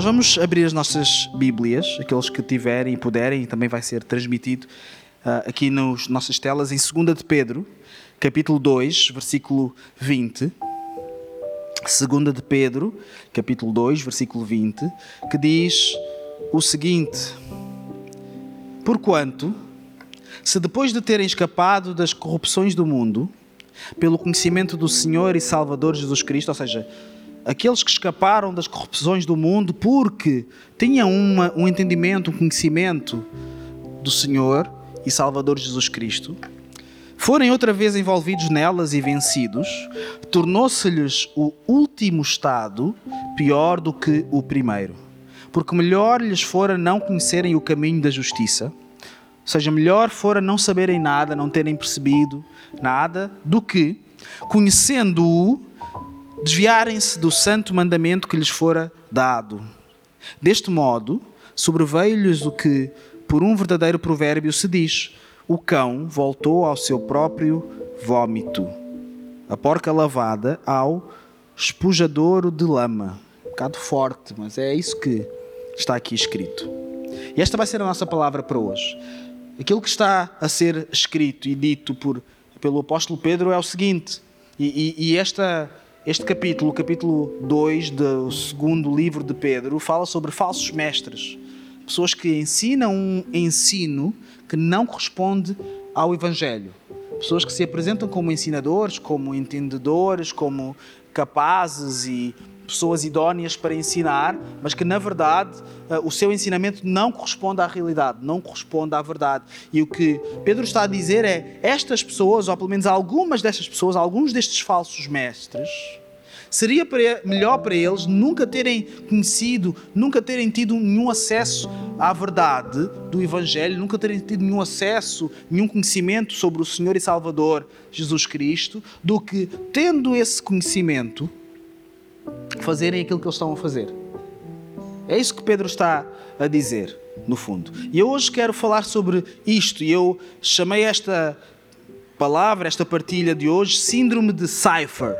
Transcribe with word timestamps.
Nós 0.00 0.04
vamos 0.06 0.38
abrir 0.38 0.64
as 0.64 0.72
nossas 0.72 1.28
Bíblias, 1.34 1.86
aqueles 2.00 2.30
que 2.30 2.40
tiverem 2.42 2.94
e 2.94 2.96
puderem, 2.96 3.42
e 3.42 3.46
também 3.46 3.68
vai 3.68 3.82
ser 3.82 4.02
transmitido 4.02 4.66
uh, 5.26 5.46
aqui 5.46 5.68
nas 5.68 6.08
nossas 6.08 6.38
telas, 6.38 6.72
em 6.72 6.76
2 7.04 7.18
de 7.18 7.22
Pedro, 7.22 7.66
capítulo 8.18 8.58
2, 8.58 9.10
versículo 9.10 9.76
20. 9.98 10.50
2 11.82 12.34
de 12.34 12.42
Pedro, 12.42 12.98
capítulo 13.30 13.72
2, 13.72 14.00
versículo 14.00 14.42
20, 14.42 14.90
que 15.30 15.36
diz 15.36 15.92
o 16.50 16.62
seguinte: 16.62 17.34
Porquanto, 18.82 19.54
se 20.42 20.58
depois 20.60 20.92
de 20.92 21.00
terem 21.00 21.26
escapado 21.26 21.94
das 21.94 22.12
corrupções 22.12 22.74
do 22.74 22.86
mundo, 22.86 23.28
pelo 23.98 24.18
conhecimento 24.18 24.76
do 24.76 24.88
Senhor 24.88 25.36
e 25.36 25.40
Salvador 25.40 25.94
Jesus 25.94 26.22
Cristo, 26.22 26.48
ou 26.48 26.54
seja, 26.54 26.86
aqueles 27.44 27.82
que 27.82 27.90
escaparam 27.90 28.52
das 28.52 28.66
corrupções 28.66 29.24
do 29.24 29.36
mundo 29.36 29.72
porque 29.72 30.46
tinham 30.78 31.10
uma, 31.10 31.52
um 31.56 31.66
entendimento, 31.66 32.30
um 32.30 32.36
conhecimento 32.36 33.24
do 34.02 34.10
Senhor 34.10 34.70
e 35.04 35.10
Salvador 35.10 35.58
Jesus 35.58 35.88
Cristo, 35.88 36.36
forem 37.16 37.50
outra 37.50 37.72
vez 37.72 37.96
envolvidos 37.96 38.48
nelas 38.50 38.94
e 38.94 39.00
vencidos, 39.00 39.68
tornou-se-lhes 40.30 41.28
o 41.36 41.52
último 41.66 42.22
estado 42.22 42.94
pior 43.36 43.80
do 43.80 43.92
que 43.92 44.24
o 44.30 44.42
primeiro. 44.42 44.94
Porque 45.52 45.74
melhor 45.74 46.22
lhes 46.22 46.42
fora 46.42 46.78
não 46.78 47.00
conhecerem 47.00 47.54
o 47.54 47.60
caminho 47.60 48.00
da 48.00 48.10
justiça, 48.10 48.72
ou 49.40 49.46
seja, 49.46 49.70
melhor 49.70 50.10
fora 50.10 50.40
não 50.40 50.56
saberem 50.58 51.00
nada, 51.00 51.34
não 51.34 51.48
terem 51.48 51.74
percebido 51.74 52.44
nada, 52.80 53.30
do 53.44 53.60
que, 53.60 54.00
conhecendo-o, 54.48 55.60
desviarem-se 56.44 57.18
do 57.18 57.30
santo 57.30 57.74
mandamento 57.74 58.28
que 58.28 58.36
lhes 58.36 58.48
fora 58.48 58.92
dado. 59.10 59.60
Deste 60.40 60.70
modo, 60.70 61.20
sobreveio-lhes 61.54 62.42
o 62.42 62.52
que, 62.52 62.90
por 63.26 63.42
um 63.42 63.56
verdadeiro 63.56 63.98
provérbio, 63.98 64.52
se 64.52 64.68
diz: 64.68 65.14
o 65.48 65.58
cão 65.58 66.06
voltou 66.06 66.64
ao 66.64 66.76
seu 66.76 66.98
próprio 66.98 67.68
vômito, 68.04 68.68
a 69.48 69.56
porca 69.56 69.90
lavada 69.92 70.60
ao 70.64 71.10
espujadouro 71.56 72.50
de 72.50 72.64
lama. 72.64 73.18
Um 73.44 73.50
bocado 73.50 73.76
forte, 73.76 74.34
mas 74.36 74.56
é 74.56 74.74
isso 74.74 74.98
que 75.00 75.26
está 75.76 75.96
aqui 75.96 76.14
escrito. 76.14 76.68
E 77.36 77.42
esta 77.42 77.56
vai 77.56 77.66
ser 77.66 77.82
a 77.82 77.84
nossa 77.84 78.06
palavra 78.06 78.42
para 78.42 78.58
hoje. 78.58 78.96
Aquilo 79.60 79.82
que 79.82 79.90
está 79.90 80.34
a 80.40 80.48
ser 80.48 80.88
escrito 80.90 81.46
e 81.46 81.54
dito 81.54 81.94
por, 81.94 82.22
pelo 82.62 82.78
apóstolo 82.78 83.20
Pedro 83.20 83.52
é 83.52 83.58
o 83.58 83.62
seguinte, 83.62 84.22
e, 84.58 84.94
e, 84.98 85.12
e 85.12 85.16
esta 85.18 85.70
este 86.06 86.24
capítulo, 86.24 86.70
o 86.70 86.74
capítulo 86.74 87.36
2 87.42 87.90
do 87.90 88.32
segundo 88.32 88.96
livro 88.96 89.22
de 89.22 89.34
Pedro, 89.34 89.78
fala 89.78 90.06
sobre 90.06 90.32
falsos 90.32 90.70
mestres. 90.70 91.38
Pessoas 91.84 92.14
que 92.14 92.38
ensinam 92.38 92.94
um 92.94 93.22
ensino 93.34 94.14
que 94.48 94.56
não 94.56 94.86
corresponde 94.86 95.54
ao 95.94 96.14
Evangelho. 96.14 96.72
Pessoas 97.18 97.44
que 97.44 97.52
se 97.52 97.62
apresentam 97.62 98.08
como 98.08 98.32
ensinadores, 98.32 98.98
como 98.98 99.34
entendedores, 99.34 100.32
como 100.32 100.74
capazes 101.12 102.06
e 102.06 102.34
pessoas 102.70 103.04
idóneas 103.04 103.56
para 103.56 103.74
ensinar, 103.74 104.38
mas 104.62 104.74
que 104.74 104.84
na 104.84 104.98
verdade 104.98 105.62
eh, 105.88 105.98
o 106.02 106.10
seu 106.10 106.32
ensinamento 106.32 106.80
não 106.84 107.12
corresponde 107.12 107.60
à 107.60 107.66
realidade, 107.66 108.18
não 108.22 108.40
corresponde 108.40 108.94
à 108.94 109.02
verdade. 109.02 109.44
E 109.72 109.82
o 109.82 109.86
que 109.86 110.20
Pedro 110.44 110.64
está 110.64 110.82
a 110.82 110.86
dizer 110.86 111.24
é: 111.24 111.58
estas 111.62 112.02
pessoas, 112.02 112.48
ou 112.48 112.56
pelo 112.56 112.70
menos 112.70 112.86
algumas 112.86 113.42
destas 113.42 113.68
pessoas, 113.68 113.96
alguns 113.96 114.32
destes 114.32 114.60
falsos 114.60 115.06
mestres, 115.06 115.68
seria 116.50 116.84
para, 116.84 117.22
melhor 117.24 117.58
para 117.58 117.74
eles 117.74 118.06
nunca 118.06 118.46
terem 118.46 118.82
conhecido, 119.08 119.74
nunca 119.94 120.20
terem 120.20 120.50
tido 120.50 120.74
nenhum 120.74 121.08
acesso 121.08 121.70
à 121.98 122.12
verdade 122.12 122.90
do 123.10 123.22
Evangelho, 123.22 123.78
nunca 123.78 123.98
terem 123.98 124.18
tido 124.18 124.42
nenhum 124.42 124.60
acesso, 124.60 125.30
nenhum 125.50 125.68
conhecimento 125.68 126.32
sobre 126.32 126.60
o 126.60 126.64
Senhor 126.64 126.96
e 126.96 127.00
Salvador 127.00 127.66
Jesus 127.92 128.26
Cristo, 128.26 128.82
do 129.02 129.20
que, 129.20 129.46
tendo 129.72 130.16
esse 130.16 130.42
conhecimento, 130.42 131.30
fazerem 132.60 133.00
aquilo 133.02 133.18
que 133.18 133.26
eles 133.26 133.34
estão 133.34 133.52
a 133.52 133.56
fazer. 133.56 133.92
É 135.08 135.18
isso 135.18 135.34
que 135.34 135.42
Pedro 135.42 135.66
está 135.66 136.06
a 136.38 136.46
dizer, 136.46 136.96
no 137.26 137.36
fundo. 137.36 137.72
E 137.92 137.98
eu 137.98 138.08
hoje 138.08 138.30
quero 138.30 138.52
falar 138.52 138.84
sobre 138.84 139.24
isto, 139.46 139.82
e 139.82 139.90
eu 139.90 140.18
chamei 140.40 140.84
esta 140.84 141.36
palavra, 142.18 142.68
esta 142.68 142.84
partilha 142.84 143.34
de 143.34 143.48
hoje, 143.48 143.78
Síndrome 143.78 144.32
de 144.32 144.46
Cypher. 144.46 145.16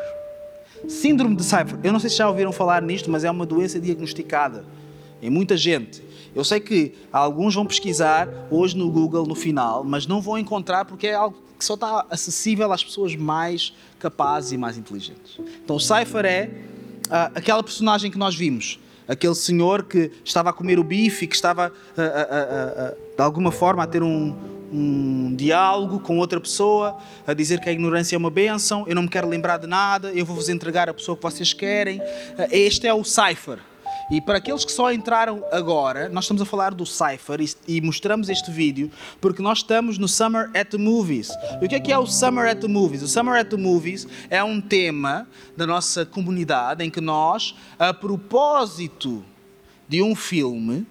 Síndrome 0.88 1.34
de 1.34 1.42
Cypher. 1.44 1.78
Eu 1.82 1.92
não 1.92 2.00
sei 2.00 2.10
se 2.10 2.16
já 2.16 2.28
ouviram 2.28 2.52
falar 2.52 2.82
nisto, 2.82 3.10
mas 3.10 3.24
é 3.24 3.30
uma 3.30 3.44
doença 3.44 3.80
diagnosticada 3.80 4.64
em 5.22 5.28
muita 5.28 5.56
gente. 5.56 6.02
Eu 6.34 6.44
sei 6.44 6.60
que 6.60 6.94
alguns 7.12 7.54
vão 7.54 7.66
pesquisar 7.66 8.28
hoje 8.50 8.76
no 8.76 8.90
Google 8.90 9.26
no 9.26 9.34
final, 9.34 9.82
mas 9.82 10.06
não 10.06 10.20
vão 10.20 10.38
encontrar 10.38 10.84
porque 10.84 11.08
é 11.08 11.14
algo 11.14 11.36
que 11.58 11.64
só 11.64 11.74
está 11.74 12.06
acessível 12.08 12.72
às 12.72 12.82
pessoas 12.82 13.16
mais 13.16 13.74
capazes 13.98 14.52
e 14.52 14.56
mais 14.56 14.78
inteligentes. 14.78 15.38
Então 15.62 15.76
o 15.76 15.80
Cypher 15.80 16.24
é 16.24 16.50
uh, 17.10 17.32
aquela 17.34 17.62
personagem 17.62 18.10
que 18.10 18.18
nós 18.18 18.34
vimos, 18.34 18.78
aquele 19.06 19.34
senhor 19.34 19.82
que 19.82 20.10
estava 20.24 20.50
a 20.50 20.52
comer 20.52 20.78
o 20.78 20.84
bife 20.84 21.24
e 21.24 21.28
que 21.28 21.34
estava 21.34 21.68
uh, 21.68 22.00
uh, 22.00 22.96
de 23.16 23.22
alguma 23.22 23.50
forma 23.50 23.82
a 23.82 23.86
ter 23.86 24.02
um, 24.02 24.34
um 24.72 25.34
diálogo 25.34 26.00
com 26.00 26.18
outra 26.18 26.40
pessoa, 26.40 26.96
a 27.26 27.34
dizer 27.34 27.60
que 27.60 27.68
a 27.68 27.72
ignorância 27.72 28.14
é 28.14 28.18
uma 28.18 28.30
bênção, 28.30 28.84
eu 28.86 28.94
não 28.94 29.02
me 29.02 29.08
quero 29.08 29.28
lembrar 29.28 29.58
de 29.58 29.66
nada, 29.66 30.12
eu 30.12 30.24
vou-vos 30.24 30.48
entregar 30.48 30.88
a 30.88 30.94
pessoa 30.94 31.16
que 31.16 31.22
vocês 31.22 31.52
querem. 31.52 32.00
Este 32.50 32.86
é 32.86 32.94
o 32.94 33.02
Cypher. 33.04 33.58
E 34.10 34.20
para 34.20 34.38
aqueles 34.38 34.64
que 34.64 34.72
só 34.72 34.92
entraram 34.92 35.44
agora, 35.52 36.08
nós 36.08 36.24
estamos 36.24 36.42
a 36.42 36.44
falar 36.44 36.74
do 36.74 36.84
Cypher 36.84 37.40
e, 37.40 37.76
e, 37.76 37.80
mostramos 37.80 38.28
este 38.28 38.50
vídeo 38.50 38.90
porque 39.20 39.40
nós 39.40 39.58
estamos 39.58 39.98
no 39.98 40.08
Summer 40.08 40.50
at 40.52 40.68
the 40.68 40.78
Movies. 40.78 41.30
E 41.62 41.64
o 41.64 41.68
que 41.68 41.76
é 41.76 41.80
que 41.80 41.92
é 41.92 41.98
o 41.98 42.06
Summer 42.06 42.50
at 42.50 42.58
the 42.58 42.66
Movies? 42.66 43.02
O 43.02 43.08
Summer 43.08 43.38
at 43.38 43.48
the 43.48 43.56
Movies 43.56 44.08
é 44.28 44.42
um 44.42 44.60
tema 44.60 45.28
da 45.56 45.64
nossa 45.64 46.04
comunidade 46.04 46.84
em 46.84 46.90
que 46.90 47.00
nós, 47.00 47.54
a 47.78 47.94
propósito 47.94 49.24
de 49.88 50.02
um 50.02 50.16
filme, 50.16 50.84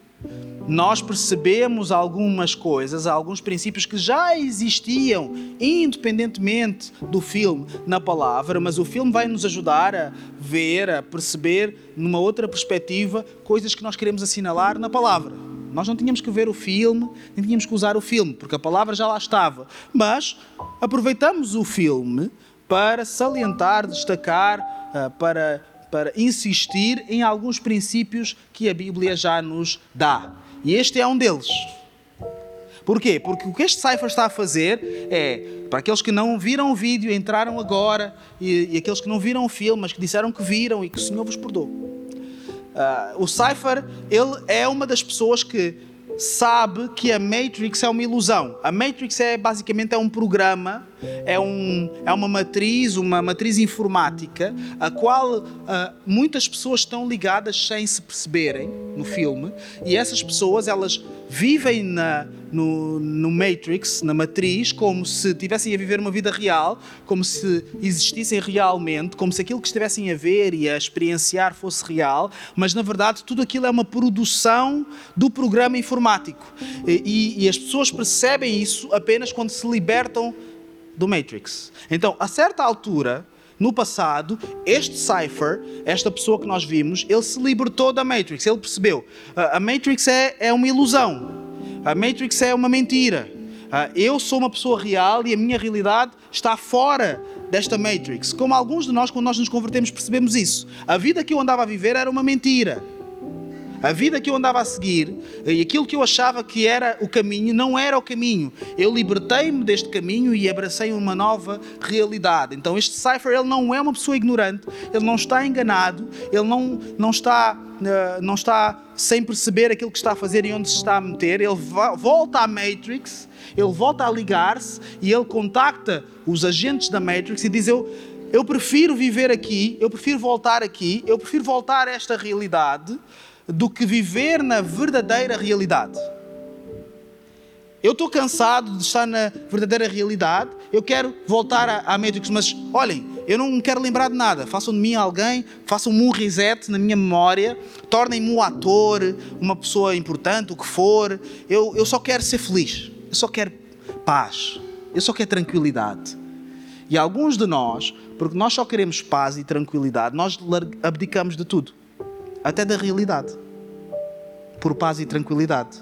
nós 0.68 1.02
percebemos 1.02 1.91
algumas 1.91 2.53
coisas, 2.53 3.07
alguns 3.07 3.41
princípios 3.41 3.88
que 3.88 3.97
já 3.97 4.38
existiam, 4.38 5.34
independentemente 5.59 6.94
do 7.02 7.19
filme, 7.19 7.66
na 7.88 8.00
palavra, 8.00 8.59
mas 8.59 8.78
o 8.78 8.85
filme 8.85 9.12
vai 9.12 9.28
nos 9.28 9.44
ajudar 9.46 9.96
a 9.96 10.12
ver, 10.40 10.90
a 10.90 11.02
perceber, 11.02 11.94
numa 11.97 12.19
outra 12.19 12.47
perspectiva, 12.47 13.25
coisas 13.44 13.74
que 13.74 13.81
nós 13.81 13.96
queremos 13.96 14.22
assinalar 14.22 14.78
na 14.78 14.90
palavra. 14.90 15.34
Nós 15.72 15.88
não 15.88 15.96
tínhamos 15.96 16.22
que 16.22 16.29
ver 16.29 16.47
o 16.47 16.53
filme, 16.53 17.09
nem 17.35 17.44
tínhamos 17.44 17.66
que 17.66 17.74
usar 17.74 17.97
o 17.97 18.02
filme, 18.02 18.34
porque 18.34 18.56
a 18.56 18.59
palavra 18.59 18.94
já 18.94 19.08
lá 19.08 19.18
estava. 19.18 19.68
Mas 19.94 20.38
aproveitamos 20.79 21.56
o 21.56 21.63
filme 21.63 22.31
para 22.68 23.06
salientar, 23.06 23.88
destacar, 23.88 24.59
ah, 24.94 25.09
para 25.09 25.63
para 25.91 26.13
insistir 26.16 27.03
em 27.09 27.22
alguns 27.22 27.59
princípios 27.59 28.35
que 28.53 28.69
a 28.69 28.73
Bíblia 28.73 29.16
já 29.16 29.41
nos 29.41 29.79
dá. 29.94 30.33
E 30.63 30.73
este 30.73 31.00
é 31.00 31.07
um 31.07 31.17
deles. 31.17 31.47
Porquê? 32.85 33.19
Porque 33.19 33.47
o 33.47 33.53
que 33.53 33.63
este 33.63 33.79
Cypher 33.79 34.07
está 34.07 34.25
a 34.25 34.29
fazer 34.29 34.79
é, 35.11 35.67
para 35.69 35.79
aqueles 35.79 36.01
que 36.01 36.11
não 36.11 36.39
viram 36.39 36.72
o 36.72 36.75
vídeo, 36.75 37.11
entraram 37.11 37.59
agora, 37.59 38.16
e, 38.41 38.69
e 38.72 38.78
aqueles 38.78 38.99
que 38.99 39.07
não 39.07 39.19
viram 39.19 39.45
o 39.45 39.49
filme, 39.49 39.81
mas 39.81 39.94
que 39.94 40.01
disseram 40.01 40.31
que 40.31 40.41
viram 40.41 40.83
e 40.83 40.89
que 40.89 40.97
o 40.97 41.01
Senhor 41.01 41.23
vos 41.23 41.35
perdoou. 41.35 41.67
Uh, 41.67 43.23
o 43.23 43.28
Cypher, 43.28 43.83
ele 44.09 44.44
é 44.47 44.67
uma 44.67 44.88
das 44.88 45.03
pessoas 45.03 45.44
que 45.44 45.75
sabe 46.19 46.90
que 46.90 47.12
a 47.12 47.19
Matrix 47.19 47.81
é 47.81 47.90
uma 47.90 48.03
ilusão. 48.03 48.57
A 48.62 48.72
Matrix 48.72 49.19
é 49.19 49.38
basicamente 49.38 49.94
é 49.94 49.97
um 49.97 50.09
programa, 50.09 50.88
é, 51.26 51.40
um, 51.40 51.90
é 52.05 52.11
uma 52.11 52.28
matriz, 52.28 52.97
uma 52.97 53.22
matriz 53.22 53.58
informática, 53.58 54.53
a 54.79 54.91
qual 54.91 55.40
uh, 55.40 55.46
muitas 56.05 56.47
pessoas 56.47 56.82
estão 56.82 57.08
ligadas 57.08 57.67
sem 57.67 57.88
se 57.88 58.02
perceberem 58.02 58.70
no 58.96 59.05
filme, 59.05 59.52
e 59.85 59.96
essas 59.96 60.22
pessoas 60.22 60.67
elas 60.67 61.02
vivem 61.29 61.84
na, 61.84 62.28
no, 62.51 62.99
no 62.99 63.31
Matrix, 63.31 64.01
na 64.01 64.13
matriz, 64.13 64.72
como 64.72 65.05
se 65.05 65.29
estivessem 65.29 65.73
a 65.73 65.78
viver 65.78 65.99
uma 65.99 66.11
vida 66.11 66.31
real, 66.31 66.79
como 67.05 67.23
se 67.23 67.63
existissem 67.81 68.40
realmente, 68.40 69.16
como 69.16 69.31
se 69.31 69.41
aquilo 69.41 69.61
que 69.61 69.67
estivessem 69.67 70.11
a 70.11 70.16
ver 70.16 70.53
e 70.53 70.69
a 70.69 70.78
experienciar 70.78 71.53
fosse 71.53 71.84
real, 71.85 72.31
mas 72.55 72.73
na 72.73 72.81
verdade 72.81 73.23
tudo 73.23 73.41
aquilo 73.41 73.66
é 73.66 73.69
uma 73.69 73.85
produção 73.85 74.85
do 75.16 75.29
programa 75.29 75.78
informático. 75.78 76.53
E, 76.87 77.43
e, 77.43 77.49
as 77.49 77.57
pessoas 77.57 77.91
percebem 77.91 78.61
isso 78.61 78.93
apenas 78.93 79.31
quando 79.31 79.49
se 79.49 79.67
libertam 79.67 80.34
do 80.95 81.07
Matrix. 81.07 81.72
Então, 81.90 82.16
a 82.19 82.28
certa 82.28 82.63
altura, 82.63 83.25
no 83.59 83.73
passado, 83.73 84.40
este 84.66 84.97
Cypher, 84.97 85.61
esta 85.85 86.09
pessoa 86.09 86.40
que 86.40 86.47
nós 86.47 86.63
vimos, 86.63 87.05
ele 87.09 87.22
se 87.22 87.41
libertou 87.41 87.91
da 87.91 88.03
Matrix. 88.03 88.45
Ele 88.45 88.57
percebeu: 88.57 89.05
a 89.35 89.59
Matrix 89.59 90.07
é, 90.07 90.35
é 90.40 90.53
uma 90.53 90.67
ilusão. 90.67 91.48
A 91.85 91.96
Matrix 91.96 92.41
é 92.41 92.53
uma 92.53 92.67
mentira. 92.67 93.31
Uh, 93.67 93.91
eu 93.96 94.20
sou 94.20 94.40
uma 94.40 94.49
pessoa 94.49 94.81
real 94.81 95.26
e 95.26 95.34
a 95.34 95.37
minha 95.37 95.58
realidade 95.58 96.11
está 96.31 96.58
fora 96.58 97.23
desta 97.49 97.78
Matrix. 97.78 98.34
Como 98.34 98.53
alguns 98.53 98.85
de 98.85 98.91
nós, 98.91 99.09
quando 99.09 99.26
nós 99.26 99.37
nos 99.37 99.47
convertemos, 99.47 99.90
percebemos 99.90 100.35
isso. 100.35 100.67
A 100.87 100.97
vida 100.97 101.23
que 101.23 101.34
eu 101.34 101.40
andava 101.40 101.64
a 101.64 101.66
viver 101.66 101.96
era 101.96 102.09
uma 102.09 102.22
mentira. 102.22 102.84
A 103.81 103.93
vida 103.93 104.20
que 104.20 104.29
eu 104.29 104.35
andava 104.35 104.59
a 104.59 104.66
seguir 104.66 105.14
e 105.46 105.61
aquilo 105.61 105.85
que 105.85 105.96
eu 105.96 106.03
achava 106.03 106.43
que 106.43 106.67
era 106.67 106.97
o 106.99 107.08
caminho 107.08 107.53
não 107.53 107.79
era 107.79 107.97
o 107.97 108.02
caminho. 108.02 108.52
Eu 108.78 108.93
libertei-me 108.93 109.64
deste 109.64 109.87
caminho 109.90 110.35
e 110.35 110.49
abracei 110.49 110.91
uma 110.91 111.16
nova 111.16 111.61
realidade. 111.79 112.55
Então 112.55 112.78
este 112.78 112.96
Cypher 112.96 113.31
ele 113.31 113.47
não 113.47 113.73
é 113.73 113.79
uma 113.79 113.93
pessoa 113.93 114.17
ignorante, 114.17 114.67
ele 114.93 115.05
não 115.05 115.16
está 115.16 115.46
enganado, 115.46 116.09
ele 116.31 116.43
não, 116.43 116.79
não, 116.97 117.09
está, 117.09 117.55
uh, 117.55 118.22
não 118.22 118.34
está 118.34 118.84
sem 118.96 119.23
perceber 119.23 119.72
aquilo 119.72 119.91
que 119.91 119.97
está 119.97 120.11
a 120.11 120.16
fazer 120.16 120.46
e 120.46 120.52
onde 120.52 120.70
se 120.70 120.76
está 120.76 120.97
a 120.97 121.02
meter. 121.02 121.40
Ele 121.40 121.55
volta 121.97 122.40
à 122.40 122.47
Matrix, 122.47 123.29
ele 123.55 123.72
volta 123.72 124.05
a 124.05 124.11
ligar-se 124.11 124.81
e 125.02 125.11
ele 125.11 125.26
contacta 125.26 126.03
os 126.26 126.43
agentes 126.43 126.90
da 126.90 126.99
Matrix 126.99 127.46
e 127.46 127.49
diz: 127.49 127.67
Eu 127.67 127.90
eu 128.31 128.46
prefiro 128.46 128.96
viver 128.96 129.31
aqui, 129.31 129.76
eu 129.79 129.90
prefiro 129.90 130.20
voltar 130.20 130.61
aqui, 130.61 131.03
eu 131.08 131.17
prefiro 131.17 131.43
voltar 131.43 131.87
a 131.87 131.91
esta 131.91 132.16
realidade 132.16 132.99
do 133.51 133.69
que 133.69 133.85
viver 133.85 134.43
na 134.43 134.61
verdadeira 134.61 135.35
realidade. 135.35 135.97
Eu 137.81 137.93
estou 137.93 138.09
cansado 138.09 138.78
de 138.78 138.84
estar 138.84 139.07
na 139.07 139.31
verdadeira 139.49 139.87
realidade, 139.87 140.51
eu 140.72 140.84
quero 140.84 141.16
voltar 141.25 141.84
à, 141.85 141.97
Matrix, 141.97 142.29
mas 142.29 142.53
olhem, 142.73 143.07
eu 143.25 143.37
não 143.37 143.61
quero 143.61 143.81
lembrar 143.81 144.09
de 144.09 144.16
nada. 144.16 144.46
Façam 144.46 144.73
de 144.73 144.79
mim 144.79 144.96
alguém, 144.96 145.46
façam-me 145.66 146.01
um 146.01 146.09
reset 146.09 146.69
na 146.69 146.78
minha 146.78 146.96
memória, 146.96 147.57
tornem-me 147.90 148.31
um 148.31 148.41
ator, 148.41 149.16
uma 149.40 149.55
pessoa 149.55 149.95
importante, 149.95 150.52
o 150.52 150.57
que 150.57 150.66
for. 150.66 151.19
Eu, 151.49 151.73
eu 151.75 151.85
só 151.85 151.99
quero 151.99 152.22
ser 152.22 152.37
feliz, 152.37 152.91
eu 153.07 153.16
só 153.16 153.29
quero 153.29 153.53
paz, 154.05 154.59
eu 154.93 154.99
só 154.99 155.13
quero 155.13 155.29
tranquilidade. 155.29 156.17
E 156.90 156.97
alguns 156.97 157.37
de 157.37 157.47
nós, 157.47 157.93
porque 158.17 158.37
nós 158.37 158.53
só 158.53 158.66
queremos 158.66 159.02
paz 159.02 159.37
e 159.37 159.43
tranquilidade, 159.43 160.16
nós 160.16 160.37
abdicamos 160.84 161.37
de 161.37 161.45
tudo 161.45 161.78
até 162.44 162.66
da 162.66 162.78
realidade, 162.78 163.34
por 164.59 164.76
paz 164.76 165.00
e 165.00 165.06
tranquilidade. 165.06 165.78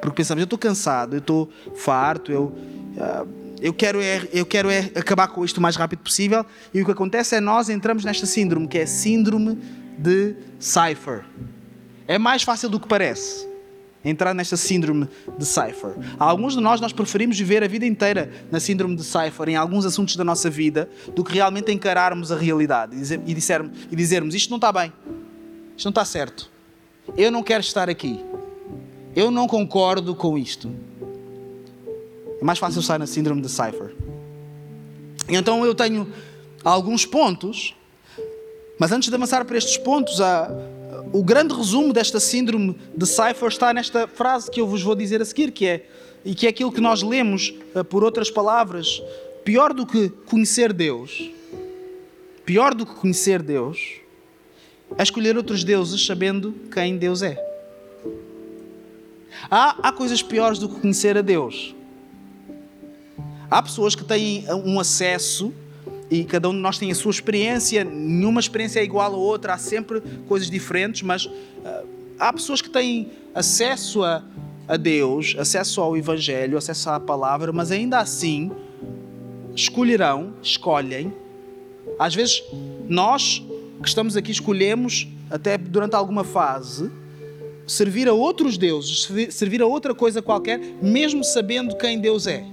Porque 0.00 0.16
pensamos, 0.16 0.40
eu 0.40 0.44
estou 0.44 0.58
cansado, 0.58 1.14
eu 1.14 1.18
estou 1.18 1.50
farto, 1.74 2.30
eu, 2.30 2.44
uh, 2.44 3.28
eu 3.60 3.72
quero, 3.72 4.00
é, 4.00 4.28
eu 4.32 4.44
quero 4.44 4.70
é 4.70 4.90
acabar 4.94 5.28
com 5.28 5.44
isto 5.44 5.58
o 5.58 5.60
mais 5.60 5.76
rápido 5.76 6.00
possível. 6.00 6.44
E 6.72 6.82
o 6.82 6.84
que 6.84 6.90
acontece 6.92 7.36
é 7.36 7.40
nós 7.40 7.68
entramos 7.68 8.04
nesta 8.04 8.26
síndrome, 8.26 8.68
que 8.68 8.78
é 8.78 8.86
síndrome 8.86 9.58
de 9.98 10.34
Cypher. 10.60 11.24
É 12.06 12.18
mais 12.18 12.42
fácil 12.42 12.68
do 12.68 12.78
que 12.78 12.86
parece 12.86 13.46
entrar 14.04 14.32
nesta 14.32 14.56
síndrome 14.56 15.08
de 15.36 15.44
Cypher. 15.44 15.94
Alguns 16.18 16.54
de 16.54 16.60
nós, 16.60 16.80
nós 16.80 16.92
preferimos 16.92 17.36
viver 17.36 17.64
a 17.64 17.66
vida 17.66 17.84
inteira 17.84 18.30
na 18.52 18.60
síndrome 18.60 18.94
de 18.94 19.02
Cypher 19.02 19.48
em 19.48 19.56
alguns 19.56 19.84
assuntos 19.84 20.14
da 20.14 20.22
nossa 20.22 20.48
vida 20.48 20.88
do 21.14 21.24
que 21.24 21.32
realmente 21.32 21.72
encararmos 21.72 22.30
a 22.30 22.36
realidade 22.36 22.94
e, 22.94 22.98
dizer, 23.00 23.20
e, 23.26 23.34
dissermos, 23.34 23.72
e 23.90 23.96
dizermos 23.96 24.34
isto 24.34 24.50
não 24.50 24.58
está 24.58 24.70
bem. 24.70 24.92
Isto 25.76 25.86
não 25.86 25.90
está 25.90 26.04
certo. 26.04 26.50
Eu 27.16 27.30
não 27.30 27.42
quero 27.42 27.60
estar 27.60 27.88
aqui. 27.88 28.24
Eu 29.14 29.30
não 29.30 29.46
concordo 29.46 30.14
com 30.14 30.36
isto. 30.36 30.70
É 32.40 32.44
mais 32.44 32.58
fácil 32.58 32.80
estar 32.80 32.98
na 32.98 33.06
síndrome 33.06 33.40
de 33.40 33.48
Cypher. 33.48 33.94
Então 35.28 35.64
eu 35.64 35.74
tenho 35.74 36.12
alguns 36.64 37.04
pontos, 37.04 37.74
mas 38.78 38.92
antes 38.92 39.08
de 39.08 39.14
avançar 39.14 39.44
para 39.44 39.56
estes 39.56 39.76
pontos, 39.76 40.20
a, 40.20 40.50
o 41.12 41.22
grande 41.22 41.54
resumo 41.54 41.92
desta 41.92 42.20
síndrome 42.20 42.78
de 42.96 43.06
Cypher 43.06 43.48
está 43.48 43.72
nesta 43.72 44.06
frase 44.06 44.50
que 44.50 44.60
eu 44.60 44.66
vos 44.66 44.82
vou 44.82 44.94
dizer 44.94 45.20
a 45.20 45.24
seguir, 45.24 45.50
que 45.50 45.66
é 45.66 45.86
e 46.24 46.34
que 46.34 46.46
é 46.46 46.50
aquilo 46.50 46.72
que 46.72 46.80
nós 46.80 47.02
lemos 47.02 47.54
eh, 47.72 47.84
por 47.84 48.02
outras 48.02 48.28
palavras, 48.28 49.00
pior 49.44 49.72
do 49.72 49.86
que 49.86 50.08
conhecer 50.08 50.72
Deus, 50.72 51.30
pior 52.44 52.74
do 52.74 52.84
que 52.84 52.94
conhecer 52.96 53.40
Deus, 53.40 54.00
a 54.96 55.02
escolher 55.02 55.36
outros 55.36 55.64
deuses 55.64 56.04
sabendo 56.04 56.54
quem 56.72 56.96
Deus 56.96 57.22
é. 57.22 57.36
Há, 59.50 59.88
há 59.88 59.92
coisas 59.92 60.22
piores 60.22 60.58
do 60.58 60.68
que 60.68 60.80
conhecer 60.80 61.16
a 61.16 61.22
Deus. 61.22 61.74
Há 63.50 63.62
pessoas 63.62 63.94
que 63.94 64.04
têm 64.04 64.44
um 64.64 64.80
acesso 64.80 65.52
e 66.10 66.24
cada 66.24 66.48
um 66.48 66.52
de 66.52 66.58
nós 66.58 66.78
tem 66.78 66.90
a 66.90 66.94
sua 66.94 67.10
experiência, 67.10 67.84
nenhuma 67.84 68.40
experiência 68.40 68.80
é 68.80 68.84
igual 68.84 69.12
a 69.12 69.16
outra, 69.16 69.54
há 69.54 69.58
sempre 69.58 70.00
coisas 70.28 70.48
diferentes, 70.48 71.02
mas 71.02 71.26
uh, 71.26 71.32
há 72.18 72.32
pessoas 72.32 72.62
que 72.62 72.70
têm 72.70 73.10
acesso 73.34 74.04
a, 74.04 74.22
a 74.68 74.76
Deus, 74.76 75.34
acesso 75.38 75.80
ao 75.80 75.96
Evangelho, 75.96 76.56
acesso 76.56 76.90
à 76.90 77.00
palavra, 77.00 77.52
mas 77.52 77.70
ainda 77.70 77.98
assim 77.98 78.52
escolherão, 79.54 80.34
escolhem. 80.42 81.12
Às 81.98 82.14
vezes 82.14 82.42
nós 82.88 83.42
que 83.82 83.88
estamos 83.88 84.16
aqui 84.16 84.30
escolhemos, 84.30 85.08
até 85.30 85.58
durante 85.58 85.94
alguma 85.94 86.24
fase, 86.24 86.90
servir 87.66 88.08
a 88.08 88.12
outros 88.12 88.56
deuses, 88.56 89.08
servir 89.30 89.60
a 89.60 89.66
outra 89.66 89.94
coisa 89.94 90.22
qualquer, 90.22 90.58
mesmo 90.80 91.24
sabendo 91.24 91.76
quem 91.76 92.00
Deus 92.00 92.26
é. 92.26 92.44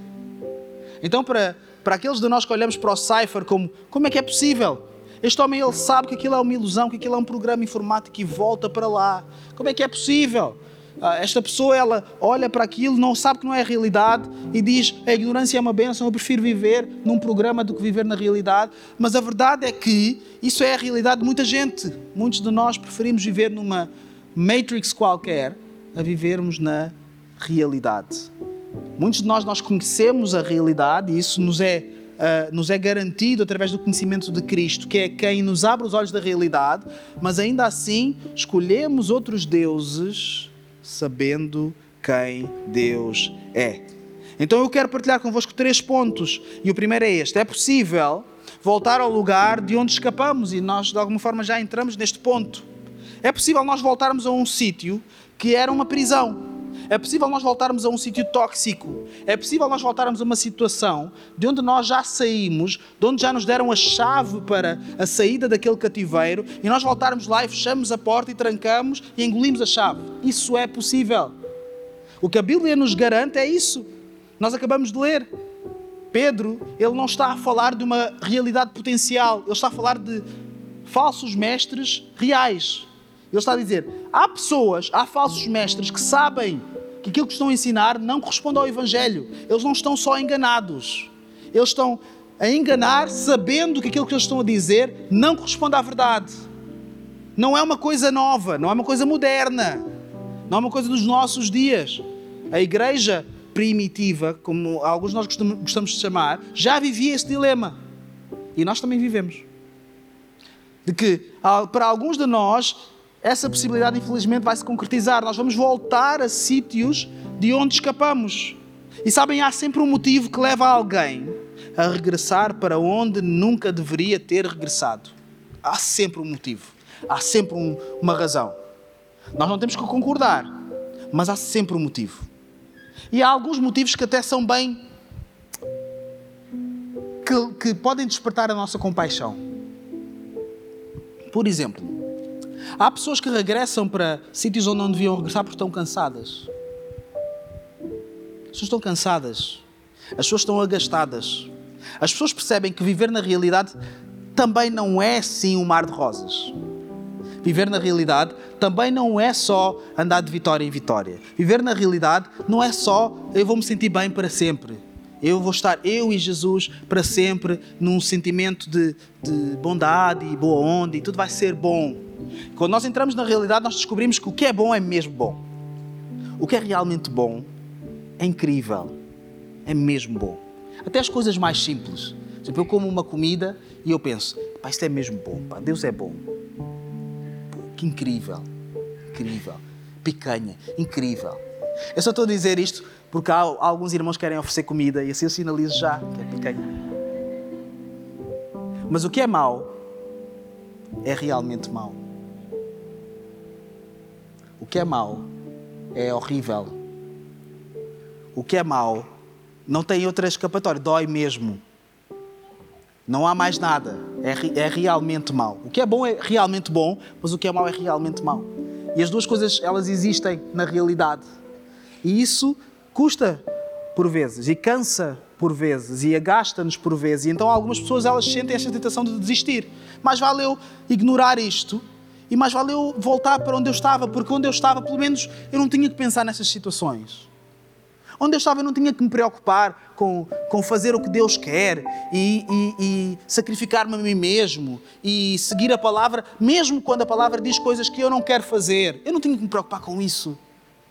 Então, 1.02 1.22
para, 1.22 1.56
para 1.82 1.94
aqueles 1.94 2.20
de 2.20 2.28
nós 2.28 2.44
que 2.44 2.52
olhamos 2.52 2.76
para 2.76 2.92
o 2.92 2.96
Cypher 2.96 3.44
como 3.44 3.70
como 3.90 4.06
é 4.06 4.10
que 4.10 4.18
é 4.18 4.22
possível? 4.22 4.88
Este 5.22 5.40
homem 5.40 5.60
ele 5.60 5.72
sabe 5.72 6.08
que 6.08 6.14
aquilo 6.14 6.34
é 6.34 6.40
uma 6.40 6.52
ilusão, 6.52 6.90
que 6.90 6.96
aquilo 6.96 7.14
é 7.14 7.18
um 7.18 7.24
programa 7.24 7.64
informático 7.64 8.20
e 8.20 8.24
volta 8.24 8.68
para 8.68 8.86
lá. 8.86 9.24
Como 9.56 9.68
é 9.68 9.74
que 9.74 9.82
é 9.82 9.88
possível? 9.88 10.56
Ah, 11.00 11.16
esta 11.16 11.42
pessoa 11.42 11.76
ela 11.76 12.04
olha 12.20 12.48
para 12.48 12.64
aquilo, 12.64 12.96
não 12.96 13.14
sabe 13.14 13.40
que 13.40 13.46
não 13.46 13.54
é 13.54 13.60
a 13.60 13.64
realidade 13.64 14.28
e 14.52 14.62
diz: 14.62 14.94
a 15.06 15.12
ignorância 15.12 15.58
é 15.58 15.60
uma 15.60 15.72
bênção, 15.72 16.06
eu 16.06 16.10
prefiro 16.12 16.42
viver 16.42 16.88
num 17.04 17.18
programa 17.18 17.64
do 17.64 17.74
que 17.74 17.82
viver 17.82 18.04
na 18.04 18.14
realidade. 18.14 18.72
Mas 18.98 19.14
a 19.14 19.20
verdade 19.20 19.66
é 19.66 19.72
que 19.72 20.22
isso 20.42 20.62
é 20.62 20.74
a 20.74 20.78
realidade 20.78 21.20
de 21.20 21.24
muita 21.24 21.44
gente. 21.44 21.92
Muitos 22.14 22.40
de 22.40 22.50
nós 22.50 22.78
preferimos 22.78 23.24
viver 23.24 23.50
numa 23.50 23.90
matrix 24.34 24.92
qualquer 24.92 25.56
a 25.96 26.02
vivermos 26.02 26.58
na 26.58 26.90
realidade. 27.38 28.30
Muitos 28.98 29.20
de 29.20 29.26
nós 29.26 29.44
nós 29.44 29.60
conhecemos 29.60 30.34
a 30.34 30.42
realidade 30.42 31.12
e 31.12 31.18
isso 31.18 31.40
nos 31.40 31.60
é 31.60 31.84
Uh, 32.14 32.54
nos 32.54 32.70
é 32.70 32.78
garantido 32.78 33.42
através 33.42 33.72
do 33.72 33.78
conhecimento 33.80 34.30
de 34.30 34.40
Cristo, 34.40 34.86
que 34.86 34.98
é 34.98 35.08
quem 35.08 35.42
nos 35.42 35.64
abre 35.64 35.84
os 35.84 35.94
olhos 35.94 36.12
da 36.12 36.20
realidade, 36.20 36.84
mas 37.20 37.40
ainda 37.40 37.66
assim 37.66 38.16
escolhemos 38.36 39.10
outros 39.10 39.44
deuses 39.44 40.48
sabendo 40.84 41.74
quem 42.02 42.48
Deus 42.68 43.32
é. 43.54 43.80
Então 44.38 44.60
eu 44.60 44.68
quero 44.68 44.88
partilhar 44.88 45.18
convosco 45.18 45.54
três 45.54 45.80
pontos. 45.80 46.40
E 46.62 46.70
o 46.70 46.74
primeiro 46.74 47.04
é 47.04 47.10
este: 47.10 47.38
é 47.38 47.44
possível 47.44 48.24
voltar 48.62 49.00
ao 49.00 49.10
lugar 49.10 49.60
de 49.60 49.76
onde 49.76 49.92
escapamos, 49.92 50.52
e 50.52 50.60
nós 50.60 50.88
de 50.88 50.98
alguma 50.98 51.18
forma 51.18 51.42
já 51.42 51.60
entramos 51.60 51.96
neste 51.96 52.18
ponto. 52.18 52.62
É 53.22 53.32
possível 53.32 53.64
nós 53.64 53.80
voltarmos 53.80 54.26
a 54.26 54.30
um 54.30 54.44
sítio 54.44 55.02
que 55.38 55.54
era 55.54 55.72
uma 55.72 55.84
prisão. 55.84 56.53
É 56.88 56.98
possível 56.98 57.28
nós 57.28 57.42
voltarmos 57.42 57.84
a 57.84 57.88
um 57.88 57.96
sítio 57.96 58.24
tóxico. 58.24 59.06
É 59.26 59.36
possível 59.36 59.68
nós 59.68 59.80
voltarmos 59.80 60.20
a 60.20 60.24
uma 60.24 60.36
situação 60.36 61.12
de 61.36 61.46
onde 61.46 61.62
nós 61.62 61.86
já 61.86 62.02
saímos, 62.02 62.78
de 62.98 63.06
onde 63.06 63.22
já 63.22 63.32
nos 63.32 63.44
deram 63.44 63.72
a 63.72 63.76
chave 63.76 64.40
para 64.42 64.78
a 64.98 65.06
saída 65.06 65.48
daquele 65.48 65.76
cativeiro 65.76 66.44
e 66.62 66.68
nós 66.68 66.82
voltarmos 66.82 67.26
lá 67.26 67.44
e 67.44 67.48
fechamos 67.48 67.90
a 67.90 67.98
porta 67.98 68.30
e 68.30 68.34
trancamos 68.34 69.02
e 69.16 69.24
engolimos 69.24 69.60
a 69.60 69.66
chave. 69.66 70.00
Isso 70.22 70.56
é 70.56 70.66
possível. 70.66 71.32
O 72.20 72.28
que 72.28 72.38
a 72.38 72.42
Bíblia 72.42 72.76
nos 72.76 72.94
garante 72.94 73.38
é 73.38 73.46
isso. 73.46 73.84
Nós 74.38 74.54
acabamos 74.54 74.92
de 74.92 74.98
ler. 74.98 75.28
Pedro, 76.12 76.60
ele 76.78 76.92
não 76.92 77.06
está 77.06 77.32
a 77.32 77.36
falar 77.36 77.74
de 77.74 77.82
uma 77.82 78.12
realidade 78.22 78.70
potencial, 78.70 79.42
ele 79.44 79.52
está 79.52 79.66
a 79.66 79.70
falar 79.70 79.98
de 79.98 80.22
falsos 80.84 81.34
mestres 81.34 82.04
reais. 82.14 82.86
Ele 83.32 83.38
está 83.40 83.52
a 83.52 83.56
dizer: 83.56 83.84
há 84.12 84.28
pessoas, 84.28 84.90
há 84.92 85.06
falsos 85.06 85.44
mestres 85.48 85.90
que 85.90 86.00
sabem 86.00 86.62
que 87.04 87.10
aquilo 87.10 87.26
que 87.26 87.34
estão 87.34 87.50
a 87.50 87.52
ensinar 87.52 87.98
não 87.98 88.18
corresponde 88.18 88.58
ao 88.58 88.66
Evangelho. 88.66 89.28
Eles 89.48 89.62
não 89.62 89.72
estão 89.72 89.94
só 89.94 90.18
enganados. 90.18 91.10
Eles 91.52 91.68
estão 91.68 91.98
a 92.40 92.48
enganar 92.48 93.10
sabendo 93.10 93.82
que 93.82 93.88
aquilo 93.88 94.06
que 94.06 94.14
eles 94.14 94.22
estão 94.22 94.40
a 94.40 94.42
dizer 94.42 95.06
não 95.10 95.36
corresponde 95.36 95.76
à 95.76 95.82
verdade. 95.82 96.32
Não 97.36 97.56
é 97.56 97.62
uma 97.62 97.76
coisa 97.76 98.10
nova, 98.10 98.56
não 98.56 98.70
é 98.70 98.72
uma 98.72 98.84
coisa 98.84 99.04
moderna, 99.04 99.84
não 100.48 100.56
é 100.56 100.60
uma 100.60 100.70
coisa 100.70 100.88
dos 100.88 101.02
nossos 101.02 101.50
dias. 101.50 102.00
A 102.50 102.60
igreja 102.60 103.26
primitiva, 103.52 104.32
como 104.42 104.82
alguns 104.82 105.10
de 105.10 105.16
nós 105.16 105.26
gostamos 105.26 105.90
de 105.90 106.00
chamar, 106.00 106.40
já 106.54 106.80
vivia 106.80 107.14
esse 107.14 107.26
dilema. 107.26 107.76
E 108.56 108.64
nós 108.64 108.80
também 108.80 108.98
vivemos. 108.98 109.42
De 110.86 110.94
que, 110.94 111.32
para 111.70 111.84
alguns 111.84 112.16
de 112.16 112.24
nós, 112.24 112.93
essa 113.24 113.48
possibilidade, 113.48 113.98
infelizmente, 113.98 114.42
vai 114.42 114.54
se 114.54 114.62
concretizar. 114.62 115.24
Nós 115.24 115.34
vamos 115.34 115.54
voltar 115.54 116.20
a 116.20 116.28
sítios 116.28 117.08
de 117.40 117.54
onde 117.54 117.72
escapamos. 117.72 118.54
E 119.02 119.10
sabem, 119.10 119.40
há 119.40 119.50
sempre 119.50 119.80
um 119.80 119.86
motivo 119.86 120.28
que 120.28 120.38
leva 120.38 120.66
alguém 120.66 121.26
a 121.74 121.88
regressar 121.88 122.54
para 122.56 122.78
onde 122.78 123.22
nunca 123.22 123.72
deveria 123.72 124.20
ter 124.20 124.44
regressado. 124.44 125.08
Há 125.62 125.76
sempre 125.76 126.20
um 126.20 126.26
motivo. 126.26 126.66
Há 127.08 127.18
sempre 127.18 127.56
um, 127.56 127.78
uma 128.02 128.14
razão. 128.14 128.54
Nós 129.32 129.48
não 129.48 129.58
temos 129.58 129.74
que 129.74 129.82
concordar, 129.82 130.44
mas 131.10 131.30
há 131.30 131.34
sempre 131.34 131.74
um 131.74 131.80
motivo. 131.80 132.22
E 133.10 133.22
há 133.22 133.28
alguns 133.30 133.58
motivos 133.58 133.96
que 133.96 134.04
até 134.04 134.20
são 134.20 134.44
bem. 134.44 134.86
que, 137.24 137.54
que 137.54 137.74
podem 137.74 138.06
despertar 138.06 138.50
a 138.50 138.54
nossa 138.54 138.78
compaixão. 138.78 139.34
Por 141.32 141.48
exemplo, 141.48 142.03
há 142.78 142.90
pessoas 142.90 143.20
que 143.20 143.28
regressam 143.28 143.88
para 143.88 144.20
sítios 144.32 144.66
onde 144.66 144.78
não 144.78 144.90
deviam 144.90 145.16
regressar 145.16 145.42
porque 145.42 145.54
estão 145.54 145.70
cansadas. 145.70 146.48
As 148.44 148.50
pessoas 148.50 148.62
estão 148.62 148.80
cansadas. 148.80 149.60
As 150.12 150.18
pessoas 150.18 150.40
estão 150.42 150.60
agastadas. 150.60 151.48
As 152.00 152.12
pessoas 152.12 152.32
percebem 152.32 152.72
que 152.72 152.82
viver 152.82 153.10
na 153.10 153.20
realidade 153.20 153.72
também 154.34 154.70
não 154.70 155.00
é 155.00 155.22
sim 155.22 155.56
um 155.56 155.64
mar 155.64 155.86
de 155.86 155.92
rosas. 155.92 156.52
Viver 157.42 157.68
na 157.68 157.78
realidade 157.78 158.34
também 158.58 158.90
não 158.90 159.20
é 159.20 159.32
só 159.32 159.80
andar 159.96 160.22
de 160.22 160.32
vitória 160.32 160.64
em 160.64 160.70
vitória. 160.70 161.20
Viver 161.36 161.62
na 161.62 161.74
realidade 161.74 162.28
não 162.48 162.62
é 162.62 162.72
só 162.72 163.14
eu 163.34 163.44
vou 163.44 163.56
me 163.56 163.62
sentir 163.62 163.88
bem 163.88 164.08
para 164.08 164.30
sempre. 164.30 164.78
Eu 165.24 165.40
vou 165.40 165.52
estar, 165.52 165.80
eu 165.82 166.12
e 166.12 166.18
Jesus, 166.18 166.70
para 166.86 167.02
sempre 167.02 167.58
num 167.80 167.98
sentimento 167.98 168.68
de, 168.68 168.94
de 169.22 169.56
bondade 169.56 170.26
e 170.26 170.36
boa 170.36 170.60
onda 170.60 170.98
e 170.98 171.00
tudo 171.00 171.16
vai 171.16 171.30
ser 171.30 171.54
bom. 171.54 171.96
Quando 172.54 172.72
nós 172.72 172.84
entramos 172.84 173.14
na 173.14 173.24
realidade, 173.24 173.64
nós 173.64 173.74
descobrimos 173.76 174.18
que 174.18 174.28
o 174.28 174.32
que 174.32 174.44
é 174.44 174.52
bom 174.52 174.74
é 174.74 174.78
mesmo 174.78 175.14
bom. 175.14 175.42
O 176.38 176.46
que 176.46 176.54
é 176.54 176.58
realmente 176.58 177.08
bom 177.08 177.42
é 178.18 178.26
incrível. 178.26 178.98
É 179.64 179.72
mesmo 179.72 180.18
bom. 180.18 180.38
Até 180.84 180.98
as 180.98 181.08
coisas 181.08 181.38
mais 181.38 181.58
simples. 181.58 182.14
Exemplo, 182.42 182.60
eu 182.60 182.66
como 182.66 182.86
uma 182.86 183.02
comida 183.02 183.58
e 183.82 183.92
eu 183.92 183.98
penso, 183.98 184.36
pá, 184.60 184.68
isto 184.68 184.84
é 184.84 184.90
mesmo 184.90 185.18
bom, 185.24 185.40
pá, 185.48 185.58
Deus 185.58 185.84
é 185.84 185.90
bom. 185.90 186.12
Que 187.78 187.86
incrível, 187.86 188.42
incrível. 189.08 189.54
Picanha, 190.02 190.54
incrível. 190.76 191.34
Eu 191.94 192.02
só 192.02 192.10
estou 192.10 192.24
a 192.24 192.28
dizer 192.28 192.58
isto 192.58 192.84
porque 193.10 193.30
há, 193.30 193.38
alguns 193.38 193.92
irmãos 193.92 194.16
que 194.16 194.20
querem 194.20 194.38
oferecer 194.38 194.62
comida 194.62 195.04
e 195.04 195.10
assim 195.10 195.26
eu 195.26 195.30
sinalizo 195.30 195.78
já 195.78 195.98
que 195.98 196.20
é 196.20 196.24
picanha. 196.24 196.84
Mas 198.90 199.04
o 199.04 199.10
que 199.10 199.20
é 199.20 199.26
mau 199.26 199.74
é 201.04 201.14
realmente 201.14 201.70
mau. 201.70 201.94
O 204.60 204.66
que 204.66 204.78
é 204.78 204.84
mau 204.84 205.20
é 205.94 206.12
horrível. 206.12 206.66
O 208.34 208.42
que 208.42 208.56
é 208.56 208.62
mau 208.62 209.06
não 209.66 209.82
tem 209.82 210.06
outra 210.06 210.28
escapatória, 210.28 210.80
dói 210.80 211.06
mesmo. 211.06 211.60
Não 213.06 213.26
há 213.26 213.34
mais 213.34 213.58
nada. 213.58 213.96
É, 214.22 214.60
é 214.60 214.68
realmente 214.68 215.32
mau. 215.32 215.58
O 215.64 215.70
que 215.70 215.80
é 215.80 215.86
bom 215.86 216.06
é 216.06 216.16
realmente 216.20 216.70
bom, 216.70 216.98
mas 217.22 217.32
o 217.32 217.38
que 217.38 217.46
é 217.46 217.52
mau 217.52 217.68
é 217.68 217.70
realmente 217.70 218.22
mau. 218.22 218.42
E 218.96 219.02
as 219.02 219.10
duas 219.10 219.26
coisas, 219.26 219.60
elas 219.62 219.88
existem 219.88 220.40
na 220.52 220.64
realidade. 220.64 221.22
E 222.04 222.20
isso 222.20 222.56
custa 222.92 223.42
por 223.96 224.08
vezes 224.08 224.48
e 224.48 224.54
cansa 224.54 225.18
por 225.38 225.52
vezes 225.52 226.04
e 226.04 226.14
agasta-nos 226.14 226.76
por 226.76 226.94
vezes. 226.96 227.26
E 227.26 227.30
então 227.30 227.48
algumas 227.48 227.80
pessoas 227.80 228.04
elas 228.04 228.24
sentem 228.24 228.54
esta 228.54 228.70
tentação 228.70 229.02
de 229.02 229.18
desistir. 229.18 229.68
Mas 230.02 230.20
valeu 230.20 230.58
ignorar 230.88 231.38
isto 231.38 231.82
e 232.30 232.36
mais 232.36 232.52
valeu 232.52 232.94
voltar 232.98 233.38
para 233.40 233.56
onde 233.56 233.68
eu 233.68 233.72
estava, 233.72 234.08
porque 234.08 234.32
onde 234.32 234.46
eu 234.46 234.50
estava, 234.50 234.80
pelo 234.82 234.98
menos, 234.98 235.28
eu 235.52 235.58
não 235.58 235.68
tinha 235.68 235.88
que 235.88 235.94
pensar 235.94 236.24
nessas 236.24 236.48
situações. 236.48 237.28
Onde 238.18 238.36
eu 238.36 238.38
estava, 238.38 238.60
eu 238.60 238.64
não 238.64 238.72
tinha 238.72 238.92
que 238.92 239.02
me 239.02 239.08
preocupar 239.08 239.92
com, 239.96 240.26
com 240.48 240.62
fazer 240.62 240.94
o 240.94 241.00
que 241.00 241.08
Deus 241.08 241.36
quer 241.36 241.84
e, 242.12 242.46
e, 242.48 242.74
e 242.78 243.18
sacrificar-me 243.26 243.94
a 243.94 243.98
mim 243.98 244.14
mesmo 244.14 244.80
e 245.02 245.36
seguir 245.38 245.72
a 245.72 245.78
palavra, 245.78 246.24
mesmo 246.38 246.80
quando 246.80 247.02
a 247.02 247.06
palavra 247.06 247.40
diz 247.40 247.58
coisas 247.58 247.88
que 247.88 248.00
eu 248.00 248.08
não 248.08 248.22
quero 248.22 248.44
fazer. 248.44 249.02
Eu 249.04 249.12
não 249.12 249.20
tinha 249.20 249.36
que 249.36 249.42
me 249.42 249.48
preocupar 249.48 249.80
com 249.80 250.00
isso. 250.00 250.38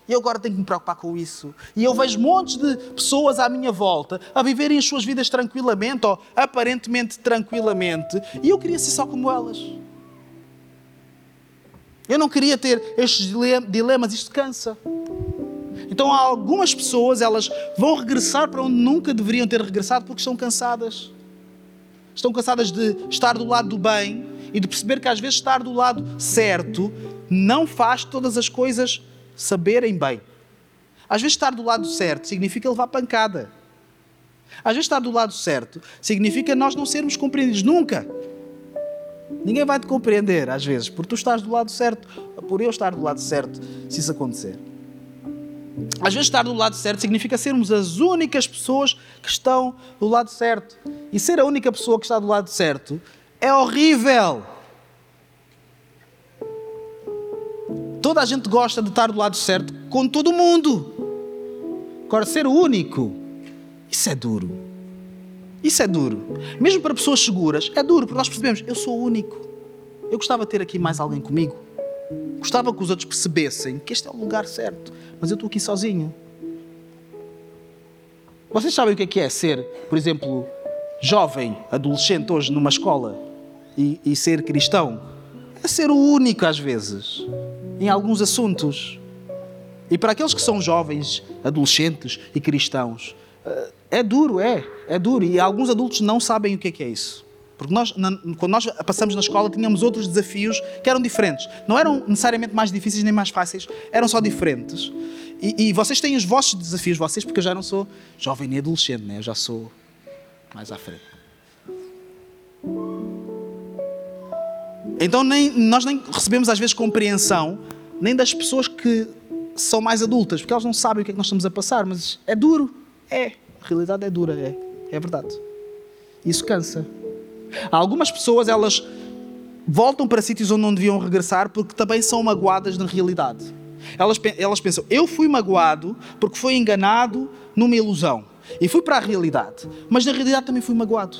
E 0.08 0.12
eu 0.12 0.20
agora 0.20 0.38
tenho 0.38 0.56
que 0.56 0.60
me 0.60 0.66
preocupar 0.66 0.96
com 0.96 1.16
isso. 1.16 1.54
E 1.76 1.84
eu 1.84 1.94
vejo 1.94 2.20
montes 2.20 2.58
de 2.58 2.76
pessoas 2.92 3.40
à 3.40 3.48
minha 3.48 3.72
volta 3.72 4.20
a 4.36 4.44
viverem 4.44 4.78
as 4.78 4.86
suas 4.86 5.06
vidas 5.06 5.30
tranquilamente 5.30 6.06
ou 6.06 6.20
aparentemente 6.36 7.20
tranquilamente. 7.20 8.22
E 8.42 8.50
eu 8.50 8.60
queria 8.60 8.78
ser 8.78 8.92
só 8.92 9.06
como 9.06 9.32
elas. 9.32 9.58
Eu 12.08 12.20
não 12.20 12.28
queria 12.28 12.58
ter 12.58 12.82
estes 12.98 13.34
dilemas, 13.70 14.14
isto 14.14 14.30
cansa. 14.30 14.78
Então 15.90 16.12
há 16.12 16.20
algumas 16.20 16.76
pessoas, 16.76 17.22
elas 17.22 17.50
vão 17.78 17.96
regressar 17.96 18.50
para 18.50 18.62
onde 18.62 18.76
nunca 18.76 19.14
deveriam 19.14 19.48
ter 19.48 19.62
regressado 19.62 20.06
porque 20.06 20.20
estão 20.20 20.36
cansadas. 20.36 21.12
Estão 22.14 22.34
cansadas 22.34 22.72
de 22.72 22.98
estar 23.10 23.38
do 23.38 23.46
lado 23.46 23.70
do 23.70 23.78
bem 23.78 24.26
e 24.54 24.60
de 24.60 24.68
perceber 24.68 25.00
que 25.00 25.08
às 25.08 25.20
vezes 25.20 25.36
estar 25.36 25.64
do 25.64 25.72
lado 25.72 26.20
certo 26.20 26.92
não 27.30 27.66
faz 27.66 28.04
todas 28.04 28.38
as 28.38 28.50
coisas 28.50 29.02
saberem 29.36 29.98
bem. 29.98 30.22
Às 31.08 31.22
vezes 31.22 31.34
estar 31.34 31.52
do 31.52 31.64
lado 31.64 31.86
certo 31.88 32.28
significa 32.28 32.70
levar 32.70 32.88
pancada. 32.88 33.52
Às 34.64 34.74
vezes 34.74 34.86
estar 34.86 35.00
do 35.00 35.12
lado 35.12 35.34
certo 35.34 35.82
significa 36.02 36.56
nós 36.56 36.76
não 36.76 36.86
sermos 36.86 37.16
compreendidos 37.16 37.64
nunca. 37.64 38.08
Ninguém 39.44 39.66
vai 39.66 39.80
te 39.80 39.88
compreender 39.88 40.50
às 40.50 40.66
vezes, 40.66 40.90
porque 40.90 41.10
tu 41.10 41.16
estás 41.16 41.42
do 41.42 41.52
lado 41.52 41.72
certo, 41.72 42.08
por 42.48 42.62
eu 42.62 42.70
estar 42.70 42.96
do 42.96 43.02
lado 43.02 43.20
certo, 43.20 43.60
se 43.90 44.00
isso 44.00 44.12
acontecer. 44.12 44.58
Às 46.02 46.14
vezes 46.14 46.28
estar 46.28 46.44
do 46.44 46.54
lado 46.54 46.76
certo 46.76 47.00
significa 47.00 47.38
sermos 47.38 47.72
as 47.72 47.98
únicas 47.98 48.46
pessoas 48.46 48.94
que 49.22 49.30
estão 49.30 49.76
do 50.00 50.08
lado 50.08 50.30
certo. 50.30 50.78
E 51.12 51.20
ser 51.20 51.40
a 51.40 51.46
única 51.46 51.72
pessoa 51.72 52.00
que 52.00 52.06
está 52.06 52.20
do 52.20 52.28
lado 52.28 52.50
certo 52.50 53.02
é 53.42 53.52
horrível. 53.54 54.44
Toda 58.14 58.22
a 58.22 58.28
gente 58.28 58.48
gosta 58.48 58.80
de 58.80 58.90
estar 58.90 59.12
do 59.12 59.18
lado 59.18 59.36
certo 59.36 59.74
com 59.90 60.08
todo 60.08 60.32
mundo. 60.32 60.94
Agora, 62.06 62.24
ser 62.28 62.46
o 62.46 62.52
único, 62.52 63.12
isso 63.90 64.08
é 64.08 64.14
duro. 64.14 64.52
Isso 65.64 65.82
é 65.82 65.88
duro. 65.88 66.22
Mesmo 66.62 66.80
para 66.80 66.94
pessoas 66.94 67.22
seguras, 67.22 67.72
é 67.74 67.82
duro, 67.82 68.06
porque 68.06 68.16
nós 68.20 68.30
percebemos, 68.30 68.64
eu 68.68 68.76
sou 68.76 69.00
o 69.00 69.04
único. 69.04 69.36
Eu 70.12 70.20
gostava 70.20 70.46
de 70.46 70.52
ter 70.52 70.62
aqui 70.62 70.78
mais 70.78 71.00
alguém 71.00 71.20
comigo. 71.20 71.56
Gostava 72.38 72.72
que 72.72 72.84
os 72.84 72.92
outros 72.92 73.06
percebessem 73.06 73.80
que 73.80 73.92
este 73.92 74.08
é 74.08 74.12
o 74.12 74.16
lugar 74.16 74.46
certo, 74.46 74.94
mas 75.20 75.32
eu 75.32 75.34
estou 75.34 75.48
aqui 75.48 75.60
sozinho. 75.60 76.14
Vocês 78.52 78.76
sabem 78.76 78.94
o 78.94 78.96
que 78.96 79.02
é, 79.02 79.08
que 79.08 79.20
é 79.22 79.28
ser, 79.28 79.64
por 79.90 79.98
exemplo, 79.98 80.46
jovem, 81.02 81.58
adolescente 81.72 82.32
hoje 82.32 82.52
numa 82.52 82.70
escola 82.70 83.18
e, 83.76 84.00
e 84.06 84.16
ser 84.16 84.44
cristão? 84.44 85.02
É 85.64 85.68
ser 85.68 85.90
o 85.90 85.98
único 85.98 86.46
às 86.46 86.60
vezes, 86.60 87.26
em 87.84 87.90
alguns 87.90 88.22
assuntos. 88.22 88.98
E 89.92 89.98
para 89.98 90.14
aqueles 90.14 90.34
que 90.34 90.42
são 90.42 90.62
jovens, 90.62 91.22
adolescentes 91.44 92.18
e 92.34 92.40
cristãos, 92.40 93.14
eh, 93.46 93.72
é 93.92 94.04
duro, 94.04 94.40
é, 94.40 94.66
é 94.88 94.98
duro. 94.98 95.26
E 95.26 95.38
alguns 95.38 95.70
adultos 95.70 96.00
não 96.00 96.18
sabem 96.18 96.56
o 96.56 96.58
que 96.58 96.70
é, 96.70 96.72
que 96.72 96.82
é 96.82 96.88
isso. 96.88 97.26
Porque 97.58 97.74
nós, 97.74 97.94
quando 98.38 98.52
nós 98.52 98.66
passamos 98.86 99.16
na 99.16 99.22
escola, 99.22 99.50
tínhamos 99.50 99.84
outros 99.84 100.08
desafios 100.08 100.62
que 100.82 100.90
eram 100.90 101.02
diferentes. 101.02 101.48
Não 101.68 101.78
eram 101.78 102.04
necessariamente 102.08 102.56
mais 102.56 102.72
difíceis 102.72 103.04
nem 103.04 103.12
mais 103.12 103.30
fáceis, 103.30 103.68
eram 103.92 104.08
só 104.08 104.22
diferentes. 104.22 104.92
E, 105.42 105.68
e 105.68 105.74
vocês 105.74 106.00
têm 106.00 106.16
os 106.16 106.24
vossos 106.24 106.58
desafios, 106.58 106.98
vocês, 106.98 107.26
porque 107.26 107.40
eu 107.40 107.44
já 107.44 107.54
não 107.54 107.62
sou 107.62 107.86
jovem 108.18 108.48
nem 108.48 108.60
adolescente, 108.60 109.04
né? 109.04 109.18
eu 109.18 109.24
já 109.24 109.36
sou 109.36 109.70
mais 110.56 110.72
à 110.72 110.78
frente. 110.78 111.02
Então 115.00 115.22
nem, 115.24 115.52
nós 115.52 115.84
nem 115.84 116.02
recebemos 116.12 116.48
às 116.48 116.58
vezes 116.58 116.74
compreensão 116.74 117.60
nem 118.04 118.14
das 118.14 118.34
pessoas 118.34 118.68
que 118.68 119.08
são 119.56 119.80
mais 119.80 120.04
adultas, 120.04 120.42
porque 120.42 120.52
elas 120.52 120.66
não 120.66 120.74
sabem 120.74 121.02
o 121.02 121.06
que 121.06 121.12
é 121.12 121.14
que 121.14 121.18
nós 121.18 121.28
estamos 121.28 121.46
a 121.46 121.50
passar, 121.50 121.86
mas 121.86 122.20
é 122.28 122.36
duro. 122.36 122.70
É. 123.10 123.32
A 123.62 123.66
realidade 123.66 124.04
é 124.04 124.10
dura, 124.10 124.34
é. 124.34 124.54
É 124.92 125.00
verdade. 125.00 125.30
Isso 126.26 126.44
cansa. 126.44 126.86
Algumas 127.72 128.12
pessoas, 128.12 128.50
elas 128.50 128.84
voltam 129.66 130.06
para 130.06 130.22
sítios 130.22 130.52
onde 130.52 130.62
não 130.64 130.74
deviam 130.74 131.00
regressar 131.00 131.50
porque 131.50 131.74
também 131.74 132.02
são 132.02 132.22
magoadas 132.22 132.78
na 132.78 132.86
realidade. 132.86 133.56
Elas, 133.98 134.20
elas 134.38 134.60
pensam, 134.60 134.84
eu 134.90 135.08
fui 135.08 135.30
magoado 135.30 135.96
porque 136.20 136.38
fui 136.38 136.56
enganado 136.56 137.30
numa 137.56 137.76
ilusão. 137.76 138.26
E 138.60 138.68
fui 138.68 138.82
para 138.82 138.98
a 138.98 139.00
realidade. 139.00 139.70
Mas 139.90 140.06
na 140.06 140.12
realidade 140.12 140.46
também 140.46 140.62
fui 140.62 140.76
magoado. 140.76 141.20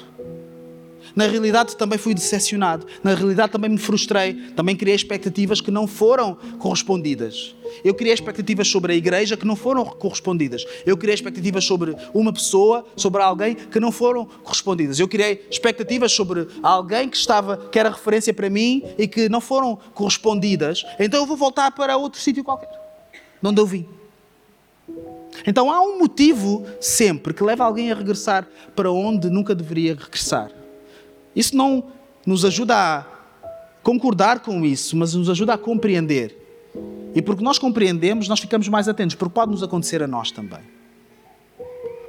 Na 1.16 1.28
realidade 1.28 1.78
também 1.78 2.00
fui 2.00 2.14
decepcionado. 2.14 2.88
Na 3.04 3.14
realidade 3.14 3.52
também 3.52 3.70
me 3.70 3.78
frustrei. 3.78 4.34
Também 4.56 4.76
criei 4.76 4.96
expectativas 4.96 5.62
que 5.62 5.70
não 5.70 5.88
foram 5.88 6.36
correspondidas. 6.58 7.56
Eu 7.84 7.94
criei 7.94 8.14
expectativas 8.14 8.68
sobre 8.68 8.94
a 8.94 8.96
igreja 8.96 9.38
que 9.38 9.46
não 9.46 9.56
foram 9.56 9.86
correspondidas. 9.86 10.66
Eu 10.86 10.98
criei 10.98 11.14
expectativas 11.14 11.66
sobre 11.66 11.96
uma 12.14 12.34
pessoa, 12.34 12.86
sobre 12.96 13.22
alguém 13.22 13.56
que 13.56 13.80
não 13.80 13.92
foram 13.92 14.26
correspondidas. 14.26 15.00
Eu 15.00 15.08
criei 15.08 15.46
expectativas 15.50 16.12
sobre 16.12 16.48
alguém 16.62 17.08
que 17.08 17.18
estava, 17.18 17.58
que 17.58 17.78
era 17.78 17.90
referência 17.90 18.34
para 18.34 18.50
mim 18.50 18.84
e 18.98 19.08
que 19.08 19.30
não 19.30 19.42
foram 19.42 19.78
correspondidas. 19.94 20.84
Então 21.00 21.22
eu 21.22 21.26
vou 21.26 21.38
voltar 21.38 21.72
para 21.72 21.96
outro 21.96 22.20
sítio 22.20 22.44
qualquer, 22.44 22.70
de 23.42 23.48
onde 23.48 23.62
eu 23.62 23.66
vim. 23.66 23.88
Então 25.46 25.72
há 25.72 25.82
um 25.82 26.00
motivo 26.00 26.66
sempre 26.80 27.34
que 27.34 27.44
leva 27.44 27.64
alguém 27.64 27.92
a 27.92 27.96
regressar 27.96 28.48
para 28.76 28.92
onde 28.92 29.30
nunca 29.30 29.56
deveria 29.56 29.96
regressar. 29.96 30.63
Isso 31.36 31.56
não 31.56 31.86
nos 32.26 32.46
ajuda 32.46 32.76
a 32.76 33.06
concordar 33.82 34.40
com 34.40 34.66
isso, 34.66 34.96
mas 34.96 35.14
nos 35.14 35.30
ajuda 35.30 35.54
a 35.54 35.58
compreender. 35.58 36.40
E 37.16 37.22
porque 37.22 37.44
nós 37.44 37.60
compreendemos, 37.60 38.28
nós 38.28 38.40
ficamos 38.40 38.68
mais 38.68 38.88
atentos, 38.88 39.16
porque 39.16 39.34
pode 39.34 39.52
nos 39.52 39.62
acontecer 39.62 40.02
a 40.02 40.08
nós 40.08 40.32
também. 40.32 40.62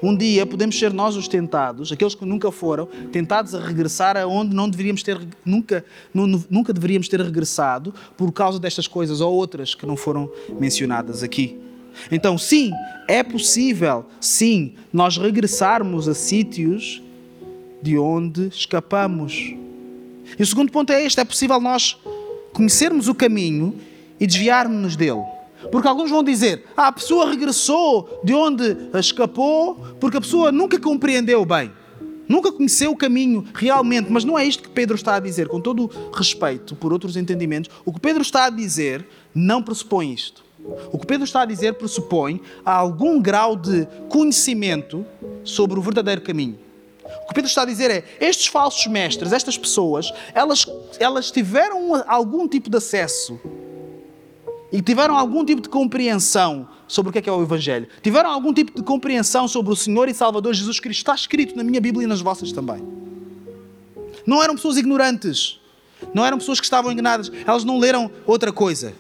um 0.02 0.16
dia 0.16 0.44
podemos 0.44 0.78
ser 0.78 0.92
nós 0.92 1.16
os 1.16 1.28
tentados, 1.28 1.90
aqueles 1.90 2.14
que 2.14 2.24
nunca 2.24 2.50
foram, 2.52 2.86
tentados 3.10 3.54
a 3.54 3.60
regressar 3.60 4.16
aonde 4.16 4.54
não 4.54 4.68
deveríamos 4.68 5.02
ter, 5.02 5.18
nunca, 5.44 5.84
nunca 6.12 6.72
deveríamos 6.72 7.08
ter 7.08 7.20
regressado 7.20 7.94
por 8.16 8.30
causa 8.30 8.58
destas 8.58 8.86
coisas 8.86 9.20
ou 9.20 9.32
outras 9.32 9.74
que 9.74 9.86
não 9.86 9.96
foram 9.96 10.30
mencionadas 10.60 11.22
aqui. 11.22 11.58
Então, 12.10 12.36
sim, 12.36 12.72
é 13.08 13.22
possível, 13.22 14.06
sim, 14.20 14.74
nós 14.92 15.16
regressarmos 15.16 16.08
a 16.08 16.14
sítios 16.14 17.02
de 17.84 17.98
onde 17.98 18.48
escapamos. 18.48 19.54
E 20.38 20.42
o 20.42 20.46
segundo 20.46 20.72
ponto 20.72 20.90
é 20.90 21.04
este: 21.04 21.20
é 21.20 21.24
possível 21.24 21.60
nós 21.60 21.98
conhecermos 22.54 23.08
o 23.08 23.14
caminho 23.14 23.78
e 24.18 24.26
desviarmos-nos 24.26 24.96
dele. 24.96 25.22
Porque 25.70 25.86
alguns 25.86 26.10
vão 26.10 26.24
dizer: 26.24 26.64
ah, 26.74 26.88
a 26.88 26.92
pessoa 26.92 27.30
regressou 27.30 28.22
de 28.24 28.32
onde 28.32 28.74
escapou 28.94 29.74
porque 30.00 30.16
a 30.16 30.20
pessoa 30.20 30.50
nunca 30.50 30.80
compreendeu 30.80 31.44
bem, 31.44 31.70
nunca 32.26 32.50
conheceu 32.50 32.90
o 32.90 32.96
caminho 32.96 33.44
realmente. 33.52 34.10
Mas 34.10 34.24
não 34.24 34.38
é 34.38 34.46
isto 34.46 34.62
que 34.62 34.70
Pedro 34.70 34.96
está 34.96 35.16
a 35.16 35.20
dizer, 35.20 35.46
com 35.46 35.60
todo 35.60 35.84
o 35.84 36.10
respeito 36.10 36.74
por 36.74 36.90
outros 36.90 37.18
entendimentos. 37.18 37.70
O 37.84 37.92
que 37.92 38.00
Pedro 38.00 38.22
está 38.22 38.46
a 38.46 38.50
dizer 38.50 39.06
não 39.34 39.62
pressupõe 39.62 40.10
isto. 40.10 40.42
O 40.90 40.98
que 40.98 41.06
Pedro 41.06 41.24
está 41.24 41.42
a 41.42 41.44
dizer 41.44 41.74
pressupõe 41.74 42.40
algum 42.64 43.20
grau 43.20 43.54
de 43.54 43.86
conhecimento 44.08 45.04
sobre 45.44 45.78
o 45.78 45.82
verdadeiro 45.82 46.22
caminho. 46.22 46.63
O 47.24 47.28
que 47.28 47.34
Pedro 47.34 47.48
está 47.48 47.62
a 47.62 47.66
dizer 47.66 47.90
é: 47.90 48.04
estes 48.20 48.46
falsos 48.46 48.86
mestres, 48.86 49.32
estas 49.32 49.56
pessoas, 49.56 50.12
elas, 50.34 50.66
elas 51.00 51.30
tiveram 51.30 52.04
algum 52.06 52.46
tipo 52.46 52.68
de 52.68 52.76
acesso 52.76 53.40
e 54.70 54.82
tiveram 54.82 55.16
algum 55.16 55.44
tipo 55.44 55.62
de 55.62 55.68
compreensão 55.68 56.68
sobre 56.86 57.10
o 57.10 57.12
que 57.12 57.18
é, 57.18 57.22
que 57.22 57.28
é 57.28 57.32
o 57.32 57.42
Evangelho, 57.42 57.88
tiveram 58.02 58.30
algum 58.30 58.52
tipo 58.52 58.76
de 58.76 58.82
compreensão 58.82 59.48
sobre 59.48 59.72
o 59.72 59.76
Senhor 59.76 60.08
e 60.08 60.14
Salvador 60.14 60.52
Jesus 60.52 60.78
Cristo, 60.80 60.98
está 60.98 61.14
escrito 61.14 61.56
na 61.56 61.64
minha 61.64 61.80
Bíblia 61.80 62.04
e 62.04 62.06
nas 62.06 62.20
vossas 62.20 62.52
também. 62.52 62.82
Não 64.26 64.42
eram 64.42 64.54
pessoas 64.54 64.76
ignorantes, 64.76 65.60
não 66.12 66.24
eram 66.24 66.38
pessoas 66.38 66.60
que 66.60 66.66
estavam 66.66 66.92
enganadas, 66.92 67.30
elas 67.46 67.64
não 67.64 67.78
leram 67.78 68.10
outra 68.26 68.52
coisa. 68.52 68.94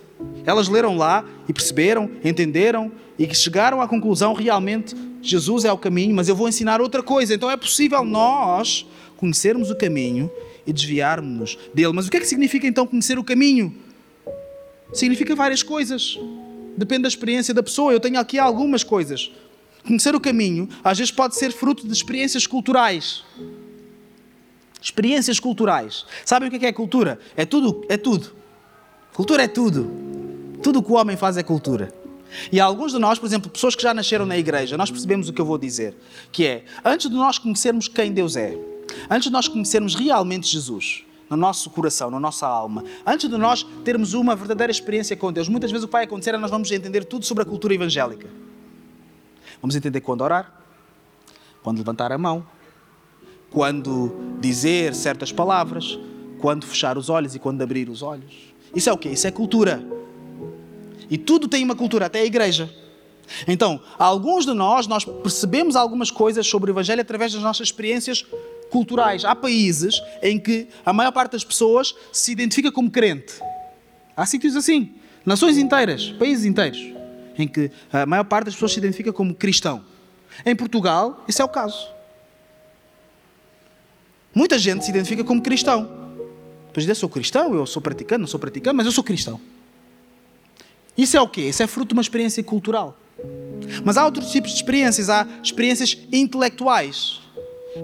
Elas 0.46 0.68
leram 0.68 0.96
lá 0.96 1.24
e 1.48 1.52
perceberam, 1.52 2.10
entenderam 2.24 2.92
e 3.18 3.32
chegaram 3.34 3.80
à 3.80 3.88
conclusão 3.88 4.34
realmente 4.34 4.94
Jesus 5.22 5.64
é 5.64 5.72
o 5.72 5.78
caminho, 5.78 6.14
mas 6.14 6.28
eu 6.28 6.36
vou 6.36 6.48
ensinar 6.48 6.82
outra 6.82 7.02
coisa. 7.02 7.34
Então 7.34 7.50
é 7.50 7.56
possível 7.56 8.04
nós 8.04 8.86
conhecermos 9.16 9.70
o 9.70 9.74
caminho 9.74 10.30
e 10.66 10.72
desviarmos-nos 10.72 11.58
dele. 11.72 11.92
Mas 11.94 12.06
o 12.06 12.10
que 12.10 12.18
é 12.18 12.20
que 12.20 12.26
significa 12.26 12.66
então 12.66 12.86
conhecer 12.86 13.18
o 13.18 13.24
caminho? 13.24 13.74
significa 14.92 15.34
várias 15.34 15.62
coisas. 15.62 16.18
Depende 16.76 17.02
da 17.02 17.08
experiência 17.08 17.54
da 17.54 17.62
pessoa. 17.62 17.92
Eu 17.92 18.00
tenho 18.00 18.18
aqui 18.18 18.38
algumas 18.38 18.82
coisas. 18.82 19.30
Conhecer 19.86 20.14
o 20.14 20.20
caminho, 20.20 20.68
às 20.82 20.98
vezes, 20.98 21.12
pode 21.12 21.36
ser 21.36 21.52
fruto 21.52 21.86
de 21.86 21.92
experiências 21.92 22.46
culturais. 22.46 23.22
Experiências 24.80 25.38
culturais. 25.38 26.06
Sabem 26.24 26.48
o 26.48 26.50
que 26.50 26.56
é, 26.56 26.60
que 26.60 26.66
é 26.66 26.72
cultura? 26.72 27.18
É 27.36 27.44
tudo, 27.44 27.84
é 27.88 27.96
tudo. 27.96 28.34
Cultura 29.14 29.44
é 29.44 29.48
tudo. 29.48 29.90
Tudo 30.60 30.80
o 30.80 30.82
que 30.82 30.90
o 30.90 30.96
homem 30.96 31.16
faz 31.16 31.36
é 31.36 31.42
cultura. 31.42 31.94
E 32.50 32.58
alguns 32.58 32.92
de 32.92 32.98
nós, 32.98 33.16
por 33.16 33.26
exemplo, 33.26 33.48
pessoas 33.48 33.76
que 33.76 33.82
já 33.82 33.94
nasceram 33.94 34.26
na 34.26 34.36
igreja, 34.36 34.76
nós 34.76 34.90
percebemos 34.90 35.28
o 35.28 35.32
que 35.32 35.40
eu 35.40 35.46
vou 35.46 35.56
dizer, 35.56 35.96
que 36.32 36.44
é, 36.44 36.64
antes 36.84 37.08
de 37.08 37.14
nós 37.14 37.38
conhecermos 37.38 37.86
quem 37.86 38.12
Deus 38.12 38.34
é, 38.34 38.58
antes 39.08 39.28
de 39.28 39.30
nós 39.30 39.46
conhecermos 39.46 39.94
realmente 39.94 40.48
Jesus, 40.48 41.04
no 41.30 41.36
nosso 41.36 41.70
coração, 41.70 42.10
na 42.10 42.18
nossa 42.18 42.44
alma. 42.46 42.84
Antes 43.06 43.30
de 43.30 43.38
nós 43.38 43.64
termos 43.84 44.14
uma 44.14 44.34
verdadeira 44.34 44.72
experiência 44.72 45.16
com 45.16 45.32
Deus, 45.32 45.48
muitas 45.48 45.70
vezes 45.70 45.84
o 45.84 45.86
que 45.86 45.92
vai 45.92 46.04
acontecer 46.04 46.34
é 46.34 46.38
nós 46.38 46.50
vamos 46.50 46.70
entender 46.72 47.04
tudo 47.04 47.24
sobre 47.24 47.44
a 47.44 47.46
cultura 47.46 47.72
evangélica. 47.72 48.28
Vamos 49.62 49.76
entender 49.76 50.00
quando 50.00 50.22
orar, 50.22 50.52
quando 51.62 51.78
levantar 51.78 52.10
a 52.10 52.18
mão, 52.18 52.44
quando 53.48 54.12
dizer 54.40 54.92
certas 54.92 55.30
palavras, 55.30 55.98
quando 56.40 56.66
fechar 56.66 56.98
os 56.98 57.08
olhos 57.08 57.36
e 57.36 57.38
quando 57.38 57.62
abrir 57.62 57.88
os 57.88 58.02
olhos. 58.02 58.53
Isso 58.74 58.90
é 58.90 58.92
o 58.92 58.98
quê? 58.98 59.10
Isso 59.10 59.26
é 59.26 59.30
cultura. 59.30 59.82
E 61.10 61.18
tudo 61.18 61.48
tem 61.48 61.62
uma 61.64 61.76
cultura, 61.76 62.06
até 62.06 62.20
a 62.20 62.24
igreja. 62.24 62.72
Então, 63.46 63.80
alguns 63.98 64.44
de 64.44 64.52
nós, 64.52 64.86
nós 64.86 65.04
percebemos 65.04 65.76
algumas 65.76 66.10
coisas 66.10 66.46
sobre 66.46 66.70
o 66.70 66.72
Evangelho 66.72 67.00
através 67.00 67.32
das 67.32 67.42
nossas 67.42 67.68
experiências 67.68 68.24
culturais. 68.70 69.24
Há 69.24 69.34
países 69.34 70.02
em 70.22 70.38
que 70.38 70.68
a 70.84 70.92
maior 70.92 71.12
parte 71.12 71.32
das 71.32 71.44
pessoas 71.44 71.94
se 72.12 72.32
identifica 72.32 72.70
como 72.72 72.90
crente. 72.90 73.34
Há 74.16 74.26
sítios 74.26 74.56
assim. 74.56 74.94
Nações 75.24 75.56
inteiras, 75.56 76.10
países 76.18 76.44
inteiros, 76.44 76.78
em 77.38 77.48
que 77.48 77.70
a 77.90 78.04
maior 78.04 78.24
parte 78.24 78.46
das 78.46 78.54
pessoas 78.54 78.72
se 78.72 78.78
identifica 78.78 79.12
como 79.12 79.34
cristão. 79.34 79.82
Em 80.44 80.54
Portugal, 80.54 81.24
isso 81.26 81.40
é 81.40 81.44
o 81.44 81.48
caso. 81.48 81.88
Muita 84.34 84.58
gente 84.58 84.84
se 84.84 84.90
identifica 84.90 85.24
como 85.24 85.40
cristão. 85.40 86.03
Pois 86.74 86.88
eu 86.88 86.94
sou 86.96 87.08
cristão, 87.08 87.54
eu 87.54 87.64
sou 87.66 87.80
praticante, 87.80 88.20
não 88.20 88.26
sou 88.26 88.40
praticante, 88.40 88.76
mas 88.76 88.84
eu 88.84 88.90
sou 88.90 89.04
cristão. 89.04 89.40
Isso 90.98 91.16
é 91.16 91.20
o 91.20 91.28
quê? 91.28 91.42
Isso 91.42 91.62
é 91.62 91.66
fruto 91.68 91.90
de 91.90 91.94
uma 91.94 92.02
experiência 92.02 92.42
cultural. 92.42 92.98
Mas 93.84 93.96
há 93.96 94.04
outros 94.04 94.30
tipos 94.32 94.50
de 94.50 94.56
experiências, 94.56 95.08
há 95.08 95.26
experiências 95.42 95.96
intelectuais. 96.12 97.20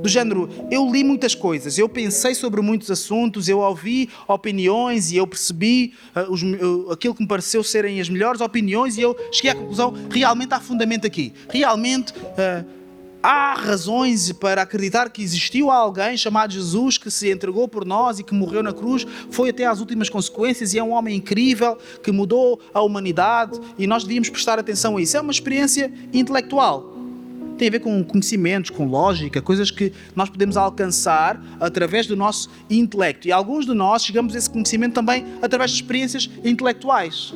Do 0.03 0.09
género, 0.09 0.49
eu 0.71 0.91
li 0.91 1.03
muitas 1.03 1.35
coisas, 1.35 1.77
eu 1.77 1.89
pensei 1.89 2.33
sobre 2.35 2.61
muitos 2.61 2.91
assuntos, 2.91 3.49
eu 3.49 3.59
ouvi 3.59 4.09
opiniões 4.29 5.11
e 5.11 5.17
eu 5.17 5.27
percebi 5.27 5.95
uh, 6.15 6.33
os, 6.33 6.43
uh, 6.43 6.93
aquilo 6.93 7.13
que 7.13 7.23
me 7.23 7.29
pareceu 7.29 7.63
serem 7.65 8.01
as 8.01 8.09
melhores 8.09 8.41
opiniões 8.41 8.97
e 8.97 9.01
eu 9.01 9.17
cheguei 9.33 9.51
à 9.51 9.55
conclusão: 9.55 9.93
realmente 10.09 10.55
há 10.55 10.61
fundamento 10.61 11.07
aqui. 11.07 11.33
Realmente 11.49 12.13
uh, 12.13 12.80
há 13.23 13.55
razões 13.55 14.33
para 14.33 14.63
acreditar 14.63 15.11
que 15.11 15.23
existiu 15.23 15.71
alguém 15.71 16.17
chamado 16.17 16.53
Jesus 16.53 16.99
que 16.99 17.11
se 17.11 17.31
entregou 17.31 17.69
por 17.69 17.85
nós 17.85 18.19
e 18.19 18.25
que 18.25 18.35
morreu 18.35 18.63
na 18.63 18.73
cruz, 18.73 19.07
foi 19.31 19.51
até 19.51 19.67
às 19.67 19.81
últimas 19.81 20.09
consequências 20.09 20.75
e 20.75 20.79
é 20.79 20.83
um 20.83 20.93
homem 20.93 21.17
incrível 21.17 21.77
que 22.03 22.11
mudou 22.11 22.61
a 22.73 22.81
humanidade 22.83 23.59
e 23.79 23.87
nós 23.87 24.05
devíamos 24.05 24.31
prestar 24.31 24.59
atenção 24.59 24.97
a 24.97 25.03
isso. 25.03 25.17
É 25.17 25.21
uma 25.21 25.33
experiência 25.33 25.93
intelectual 26.13 27.01
tem 27.59 27.69
a 27.69 27.73
ver 27.73 27.81
com 27.81 28.03
conhecimentos, 28.03 28.71
com 28.71 28.87
lógica, 28.87 29.43
coisas 29.43 29.71
que 29.71 29.93
nós 30.17 30.31
podemos 30.31 30.57
alcançar 30.57 31.39
através 31.61 32.07
do 32.07 32.17
nosso 32.17 32.49
intelecto. 32.71 33.29
E 33.29 33.33
alguns 33.33 33.67
de 33.67 33.75
nós 33.75 34.03
chegamos 34.03 34.35
a 34.35 34.39
esse 34.39 34.49
conhecimento 34.49 34.95
também 34.95 35.27
através 35.43 35.71
de 35.71 35.77
experiências 35.77 36.31
intelectuais. 36.43 37.35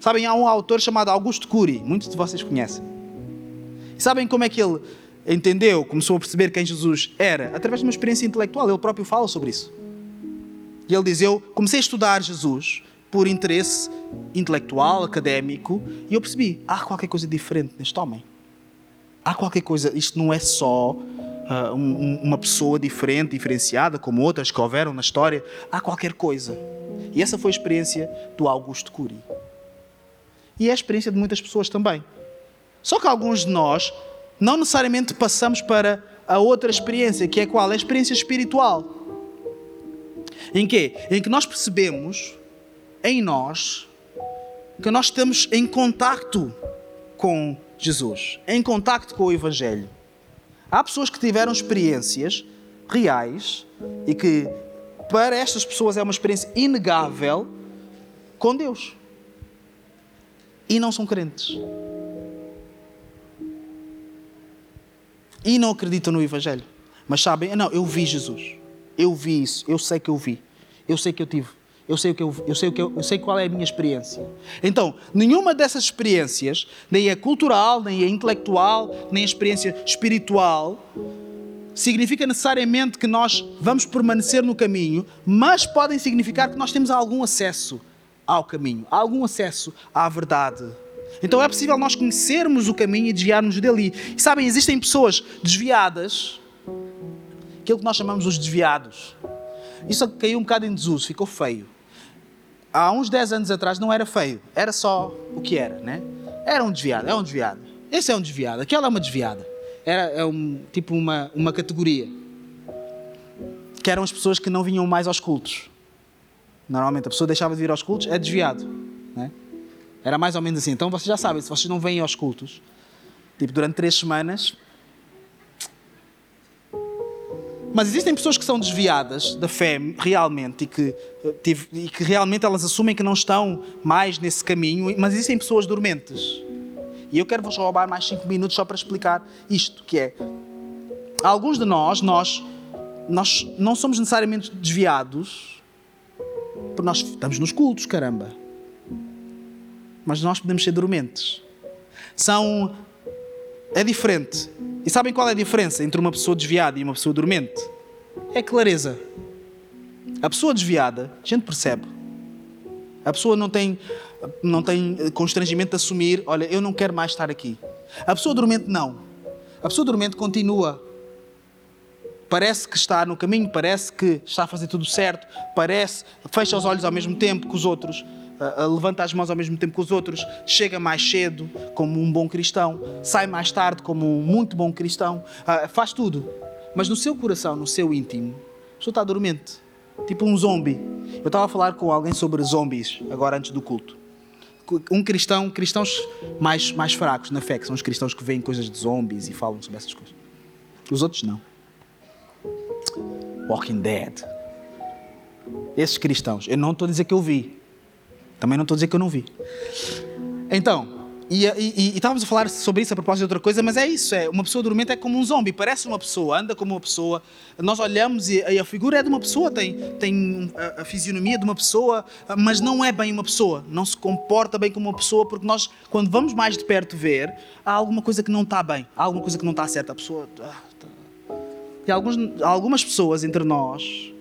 Sabem, 0.00 0.26
há 0.26 0.34
um 0.34 0.48
autor 0.48 0.80
chamado 0.80 1.08
Augusto 1.08 1.46
Cury, 1.46 1.80
muitos 1.84 2.08
de 2.08 2.16
vocês 2.16 2.42
conhecem. 2.42 2.91
Sabem 4.02 4.26
como 4.26 4.44
é 4.44 4.48
que 4.48 4.60
ele 4.60 4.80
entendeu, 5.26 5.84
começou 5.84 6.16
a 6.16 6.20
perceber 6.20 6.50
quem 6.50 6.66
Jesus 6.66 7.14
era? 7.18 7.54
Através 7.54 7.80
de 7.80 7.86
uma 7.86 7.90
experiência 7.90 8.26
intelectual. 8.26 8.68
Ele 8.68 8.78
próprio 8.78 9.04
fala 9.04 9.28
sobre 9.28 9.50
isso. 9.50 9.72
E 10.88 10.94
ele 10.94 11.04
diz: 11.04 11.20
Eu 11.20 11.40
comecei 11.54 11.78
a 11.78 11.80
estudar 11.80 12.22
Jesus 12.22 12.82
por 13.10 13.26
interesse 13.26 13.90
intelectual, 14.34 15.04
académico, 15.04 15.82
e 16.10 16.14
eu 16.14 16.20
percebi: 16.20 16.60
há 16.66 16.80
qualquer 16.80 17.06
coisa 17.06 17.26
diferente 17.26 17.74
neste 17.78 17.98
homem 17.98 18.24
há 19.24 19.34
qualquer 19.34 19.62
coisa, 19.62 19.96
isto 19.96 20.18
não 20.18 20.32
é 20.32 20.38
só 20.38 20.90
uh, 20.92 21.74
um, 21.74 22.20
uma 22.22 22.38
pessoa 22.38 22.78
diferente, 22.78 23.30
diferenciada, 23.30 23.98
como 23.98 24.22
outras 24.22 24.50
que 24.50 24.60
houveram 24.60 24.92
na 24.92 25.00
história, 25.00 25.44
há 25.70 25.80
qualquer 25.80 26.12
coisa. 26.12 26.58
E 27.12 27.22
essa 27.22 27.38
foi 27.38 27.50
a 27.50 27.52
experiência 27.54 28.10
do 28.36 28.48
Augusto 28.48 28.90
Cury. 28.90 29.16
E 30.58 30.68
é 30.68 30.70
a 30.72 30.74
experiência 30.74 31.10
de 31.10 31.18
muitas 31.18 31.40
pessoas 31.40 31.68
também. 31.68 32.02
Só 32.82 32.98
que 32.98 33.06
alguns 33.06 33.44
de 33.44 33.50
nós 33.50 33.92
não 34.40 34.56
necessariamente 34.56 35.14
passamos 35.14 35.60
para 35.60 36.02
a 36.26 36.38
outra 36.38 36.70
experiência, 36.70 37.28
que 37.28 37.40
é 37.40 37.46
qual? 37.46 37.70
É 37.70 37.74
a 37.74 37.76
experiência 37.76 38.12
espiritual. 38.12 38.84
Em 40.54 40.66
quê? 40.66 40.94
Em 41.10 41.20
que 41.22 41.28
nós 41.28 41.46
percebemos 41.46 42.34
em 43.02 43.22
nós 43.22 43.88
que 44.82 44.90
nós 44.90 45.06
estamos 45.06 45.48
em 45.52 45.66
contacto 45.66 46.52
com 47.16 47.56
Jesus, 47.78 48.40
em 48.48 48.62
contacto 48.62 49.14
com 49.14 49.24
o 49.24 49.32
Evangelho. 49.32 49.88
Há 50.70 50.82
pessoas 50.82 51.08
que 51.08 51.20
tiveram 51.20 51.52
experiências 51.52 52.44
reais 52.88 53.64
e 54.06 54.14
que 54.14 54.48
para 55.08 55.36
estas 55.36 55.64
pessoas 55.64 55.96
é 55.96 56.02
uma 56.02 56.10
experiência 56.10 56.50
inegável 56.56 57.46
com 58.38 58.56
Deus. 58.56 58.96
E 60.68 60.80
não 60.80 60.90
são 60.90 61.06
crentes. 61.06 61.56
E 65.44 65.58
não 65.58 65.70
acreditam 65.70 66.12
no 66.12 66.22
Evangelho. 66.22 66.62
Mas 67.08 67.22
sabem, 67.22 67.54
não, 67.56 67.70
eu 67.70 67.84
vi 67.84 68.06
Jesus. 68.06 68.56
Eu 68.96 69.14
vi 69.14 69.42
isso. 69.42 69.64
Eu 69.68 69.78
sei 69.78 69.98
que 69.98 70.10
eu 70.10 70.16
vi. 70.16 70.40
Eu 70.88 70.96
sei 70.96 71.12
que 71.12 71.22
eu 71.22 71.26
tive. 71.26 71.48
Eu 71.88 71.96
sei, 71.96 72.12
o 72.12 72.14
que 72.14 72.22
eu, 72.22 72.34
eu, 72.46 72.54
sei 72.54 72.68
o 72.68 72.72
que 72.72 72.80
eu, 72.80 72.92
eu 72.96 73.02
sei 73.02 73.18
qual 73.18 73.38
é 73.38 73.44
a 73.44 73.48
minha 73.48 73.64
experiência. 73.64 74.24
Então, 74.62 74.94
nenhuma 75.12 75.52
dessas 75.52 75.84
experiências, 75.84 76.66
nem 76.90 77.10
a 77.10 77.16
cultural, 77.16 77.82
nem 77.82 78.04
a 78.04 78.08
intelectual, 78.08 79.08
nem 79.10 79.22
a 79.22 79.26
experiência 79.26 79.76
espiritual, 79.84 80.80
significa 81.74 82.26
necessariamente 82.26 82.98
que 82.98 83.06
nós 83.06 83.44
vamos 83.60 83.84
permanecer 83.84 84.42
no 84.42 84.54
caminho, 84.54 85.04
mas 85.26 85.66
podem 85.66 85.98
significar 85.98 86.50
que 86.50 86.56
nós 86.56 86.72
temos 86.72 86.90
algum 86.90 87.22
acesso 87.22 87.80
ao 88.26 88.44
caminho, 88.44 88.86
algum 88.90 89.24
acesso 89.24 89.74
à 89.92 90.08
verdade. 90.08 90.64
Então 91.22 91.42
é 91.42 91.48
possível 91.48 91.76
nós 91.76 91.94
conhecermos 91.94 92.68
o 92.68 92.74
caminho 92.74 93.08
e 93.08 93.12
desviarmos 93.12 93.60
dele. 93.60 93.92
E 94.16 94.20
sabem, 94.22 94.46
existem 94.46 94.78
pessoas 94.78 95.22
desviadas, 95.42 96.40
aquilo 97.60 97.78
que 97.78 97.84
nós 97.84 97.96
chamamos 97.96 98.26
os 98.26 98.38
desviados. 98.38 99.16
Isso 99.88 100.08
caiu 100.08 100.38
um 100.38 100.42
bocado 100.42 100.66
em 100.66 100.74
desuso, 100.74 101.06
ficou 101.06 101.26
feio. 101.26 101.66
Há 102.72 102.90
uns 102.92 103.10
10 103.10 103.32
anos 103.32 103.50
atrás 103.50 103.78
não 103.78 103.92
era 103.92 104.06
feio, 104.06 104.40
era 104.54 104.72
só 104.72 105.14
o 105.34 105.40
que 105.40 105.58
era, 105.58 105.78
né? 105.80 106.00
Era 106.46 106.64
um 106.64 106.72
desviado, 106.72 107.08
é 107.08 107.14
um 107.14 107.22
desviado. 107.22 107.60
Esse 107.90 108.10
é 108.10 108.16
um 108.16 108.20
desviado, 108.20 108.62
aquela 108.62 108.86
é 108.86 108.88
uma 108.88 109.00
desviada. 109.00 109.46
Era 109.84 110.02
é 110.04 110.24
um, 110.24 110.62
tipo 110.72 110.94
uma, 110.94 111.30
uma 111.34 111.52
categoria. 111.52 112.08
Que 113.82 113.90
eram 113.90 114.02
as 114.02 114.12
pessoas 114.12 114.38
que 114.38 114.48
não 114.48 114.62
vinham 114.62 114.86
mais 114.86 115.06
aos 115.06 115.20
cultos. 115.20 115.68
Normalmente 116.68 117.06
a 117.06 117.10
pessoa 117.10 117.26
deixava 117.26 117.54
de 117.54 117.60
vir 117.60 117.70
aos 117.70 117.82
cultos, 117.82 118.06
é 118.06 118.18
desviado. 118.18 118.81
Era 120.04 120.18
mais 120.18 120.34
ou 120.34 120.42
menos 120.42 120.60
assim. 120.60 120.72
Então 120.72 120.90
vocês 120.90 121.06
já 121.06 121.16
sabem, 121.16 121.40
se 121.40 121.48
vocês 121.48 121.68
não 121.68 121.78
vêm 121.78 122.00
aos 122.00 122.14
cultos, 122.14 122.60
tipo 123.38 123.52
durante 123.52 123.74
três 123.74 123.94
semanas. 123.94 124.56
Mas 127.74 127.88
existem 127.88 128.14
pessoas 128.14 128.36
que 128.36 128.44
são 128.44 128.58
desviadas 128.58 129.34
da 129.34 129.48
fé 129.48 129.78
realmente 129.98 130.64
e 130.64 130.66
que, 130.66 130.94
e 131.72 131.88
que 131.88 132.04
realmente 132.04 132.44
elas 132.44 132.62
assumem 132.64 132.94
que 132.94 133.02
não 133.02 133.14
estão 133.14 133.62
mais 133.82 134.18
nesse 134.18 134.44
caminho, 134.44 134.94
mas 134.98 135.14
existem 135.14 135.38
pessoas 135.38 135.64
dormentes. 135.64 136.42
E 137.10 137.18
eu 137.18 137.24
quero 137.24 137.42
vos 137.42 137.56
roubar 137.56 137.88
mais 137.88 138.06
cinco 138.06 138.28
minutos 138.28 138.54
só 138.54 138.64
para 138.64 138.74
explicar 138.74 139.26
isto, 139.48 139.84
que 139.84 139.98
é 139.98 140.14
alguns 141.22 141.58
de 141.58 141.64
nós, 141.64 142.02
nós, 142.02 142.42
nós 143.08 143.46
não 143.58 143.74
somos 143.74 143.98
necessariamente 143.98 144.50
desviados, 144.54 145.62
porque 146.68 146.82
nós 146.82 146.98
estamos 146.98 147.38
nos 147.38 147.52
cultos, 147.52 147.86
caramba 147.86 148.41
mas 150.04 150.22
nós 150.22 150.40
podemos 150.40 150.62
ser 150.62 150.72
dormentes. 150.72 151.42
São. 152.16 152.74
É 153.74 153.82
diferente. 153.82 154.50
E 154.84 154.90
sabem 154.90 155.12
qual 155.12 155.28
é 155.28 155.30
a 155.30 155.34
diferença 155.34 155.82
entre 155.82 156.00
uma 156.00 156.10
pessoa 156.10 156.36
desviada 156.36 156.78
e 156.78 156.82
uma 156.82 156.92
pessoa 156.92 157.12
dormente? 157.12 157.60
É 158.34 158.42
clareza. 158.42 158.98
A 160.20 160.28
pessoa 160.28 160.52
desviada, 160.52 161.10
a 161.22 161.26
gente 161.26 161.44
percebe. 161.44 161.86
A 163.04 163.12
pessoa 163.12 163.36
não 163.36 163.48
tem, 163.48 163.78
não 164.42 164.62
tem 164.62 165.10
constrangimento 165.12 165.70
de 165.70 165.76
assumir: 165.76 166.22
olha, 166.26 166.44
eu 166.44 166.60
não 166.60 166.72
quero 166.72 166.92
mais 166.92 167.12
estar 167.12 167.30
aqui. 167.30 167.58
A 168.06 168.14
pessoa 168.14 168.34
dormente, 168.34 168.64
não. 168.68 168.98
A 169.62 169.68
pessoa 169.68 169.84
dormente 169.84 170.16
continua. 170.16 170.82
Parece 172.28 172.66
que 172.66 172.76
está 172.76 173.04
no 173.04 173.16
caminho, 173.16 173.48
parece 173.50 173.92
que 173.92 174.20
está 174.24 174.44
a 174.44 174.46
fazer 174.46 174.66
tudo 174.66 174.86
certo, 174.86 175.26
parece, 175.54 176.02
fecha 176.30 176.56
os 176.56 176.64
olhos 176.64 176.82
ao 176.82 176.90
mesmo 176.90 177.14
tempo 177.14 177.46
que 177.46 177.54
os 177.54 177.66
outros, 177.66 178.02
levanta 178.68 179.02
as 179.02 179.14
mãos 179.14 179.30
ao 179.30 179.36
mesmo 179.36 179.56
tempo 179.56 179.74
que 179.74 179.80
os 179.80 179.90
outros, 179.90 180.26
chega 180.46 180.80
mais 180.80 181.02
cedo 181.08 181.50
como 181.74 182.00
um 182.00 182.10
bom 182.12 182.28
cristão, 182.28 182.80
sai 183.02 183.26
mais 183.26 183.50
tarde 183.52 183.82
como 183.82 184.06
um 184.06 184.22
muito 184.22 184.56
bom 184.56 184.72
cristão, 184.72 185.24
faz 185.70 185.92
tudo. 185.92 186.28
Mas 186.74 186.88
no 186.88 186.96
seu 186.96 187.14
coração, 187.14 187.54
no 187.54 187.66
seu 187.66 187.92
íntimo, 187.92 188.34
pessoa 188.78 188.90
está 188.90 189.04
dormente, 189.04 189.54
tipo 190.06 190.24
um 190.24 190.36
zombie. 190.36 190.80
Eu 191.14 191.26
estava 191.26 191.44
a 191.44 191.48
falar 191.48 191.74
com 191.74 191.92
alguém 191.92 192.12
sobre 192.12 192.42
zombies, 192.42 193.00
agora 193.10 193.36
antes 193.36 193.50
do 193.50 193.62
culto. 193.62 193.96
Um 194.90 195.04
cristão, 195.04 195.50
cristãos 195.50 196.00
mais, 196.40 196.72
mais 196.72 196.94
fracos 196.94 197.30
na 197.30 197.40
fé, 197.40 197.58
que 197.58 197.66
são 197.66 197.74
os 197.74 197.82
cristãos 197.82 198.14
que 198.14 198.24
veem 198.24 198.40
coisas 198.40 198.70
de 198.70 198.78
zombies 198.78 199.28
e 199.28 199.32
falam 199.32 199.60
sobre 199.60 199.76
essas 199.76 199.92
coisas. 199.92 200.14
Os 200.90 201.02
outros 201.02 201.22
não. 201.22 201.40
Walking 203.48 203.80
Dead. 203.80 204.24
Esses 205.76 205.98
cristãos, 205.98 206.46
eu 206.48 206.56
não 206.56 206.72
estou 206.72 206.86
a 206.86 206.90
dizer 206.90 207.04
que 207.04 207.14
eu 207.14 207.20
vi, 207.20 207.60
também 208.42 208.58
não 208.58 208.64
estou 208.64 208.74
a 208.74 208.76
dizer 208.76 208.88
que 208.88 208.96
eu 208.96 208.98
não 208.98 209.08
vi. 209.08 209.24
Então, 210.50 210.88
e, 211.30 211.46
e, 211.46 211.74
e, 211.76 211.94
estávamos 211.94 212.24
a 212.24 212.26
falar 212.26 212.50
sobre 212.50 212.82
isso 212.82 212.92
a 212.92 212.96
propósito 212.96 213.20
de 213.20 213.24
outra 213.26 213.38
coisa, 213.38 213.62
mas 213.62 213.76
é 213.76 213.86
isso: 213.86 214.16
é, 214.16 214.28
uma 214.28 214.42
pessoa 214.42 214.64
dormente 214.64 214.90
é 214.90 214.96
como 214.96 215.16
um 215.16 215.24
zombie, 215.24 215.52
parece 215.52 215.86
uma 215.86 215.96
pessoa, 215.96 216.40
anda 216.40 216.52
como 216.52 216.74
uma 216.74 216.80
pessoa. 216.80 217.22
Nós 217.56 217.78
olhamos 217.78 218.28
e, 218.28 218.42
e 218.50 218.58
a 218.58 218.64
figura 218.64 218.98
é 218.98 219.02
de 219.02 219.08
uma 219.08 219.20
pessoa, 219.20 219.48
tem, 219.48 219.74
tem 220.00 220.52
a, 220.56 220.82
a, 220.82 220.84
fisionomia 220.84 221.38
de 221.38 221.44
uma 221.44 221.54
pessoa, 221.54 222.04
mas 222.36 222.60
não 222.60 222.84
é 222.84 222.90
bem 222.90 223.12
uma 223.12 223.22
pessoa, 223.22 223.64
não 223.68 223.84
se 223.84 223.96
comporta 223.96 224.58
bem 224.58 224.72
como 224.72 224.88
uma 224.88 224.96
pessoa, 224.96 225.24
porque 225.24 225.46
nós, 225.46 225.70
quando 225.88 226.10
vamos 226.10 226.34
mais 226.34 226.58
de 226.58 226.64
perto 226.64 226.96
ver, 226.96 227.32
há 227.64 227.70
alguma 227.70 228.02
coisa 228.02 228.24
que 228.24 228.30
não 228.32 228.42
está 228.42 228.60
bem, 228.60 228.84
há 228.96 229.04
alguma 229.04 229.22
coisa 229.22 229.38
que 229.38 229.44
não 229.44 229.52
está 229.52 229.68
certa. 229.68 229.92
A 229.92 229.94
pessoa. 229.94 230.28
Ah, 230.40 230.56
tá. 230.80 231.36
E 231.86 231.92
alguns, 231.92 232.42
algumas 232.42 232.84
pessoas 232.84 233.22
entre 233.22 233.44
nós 233.44 234.12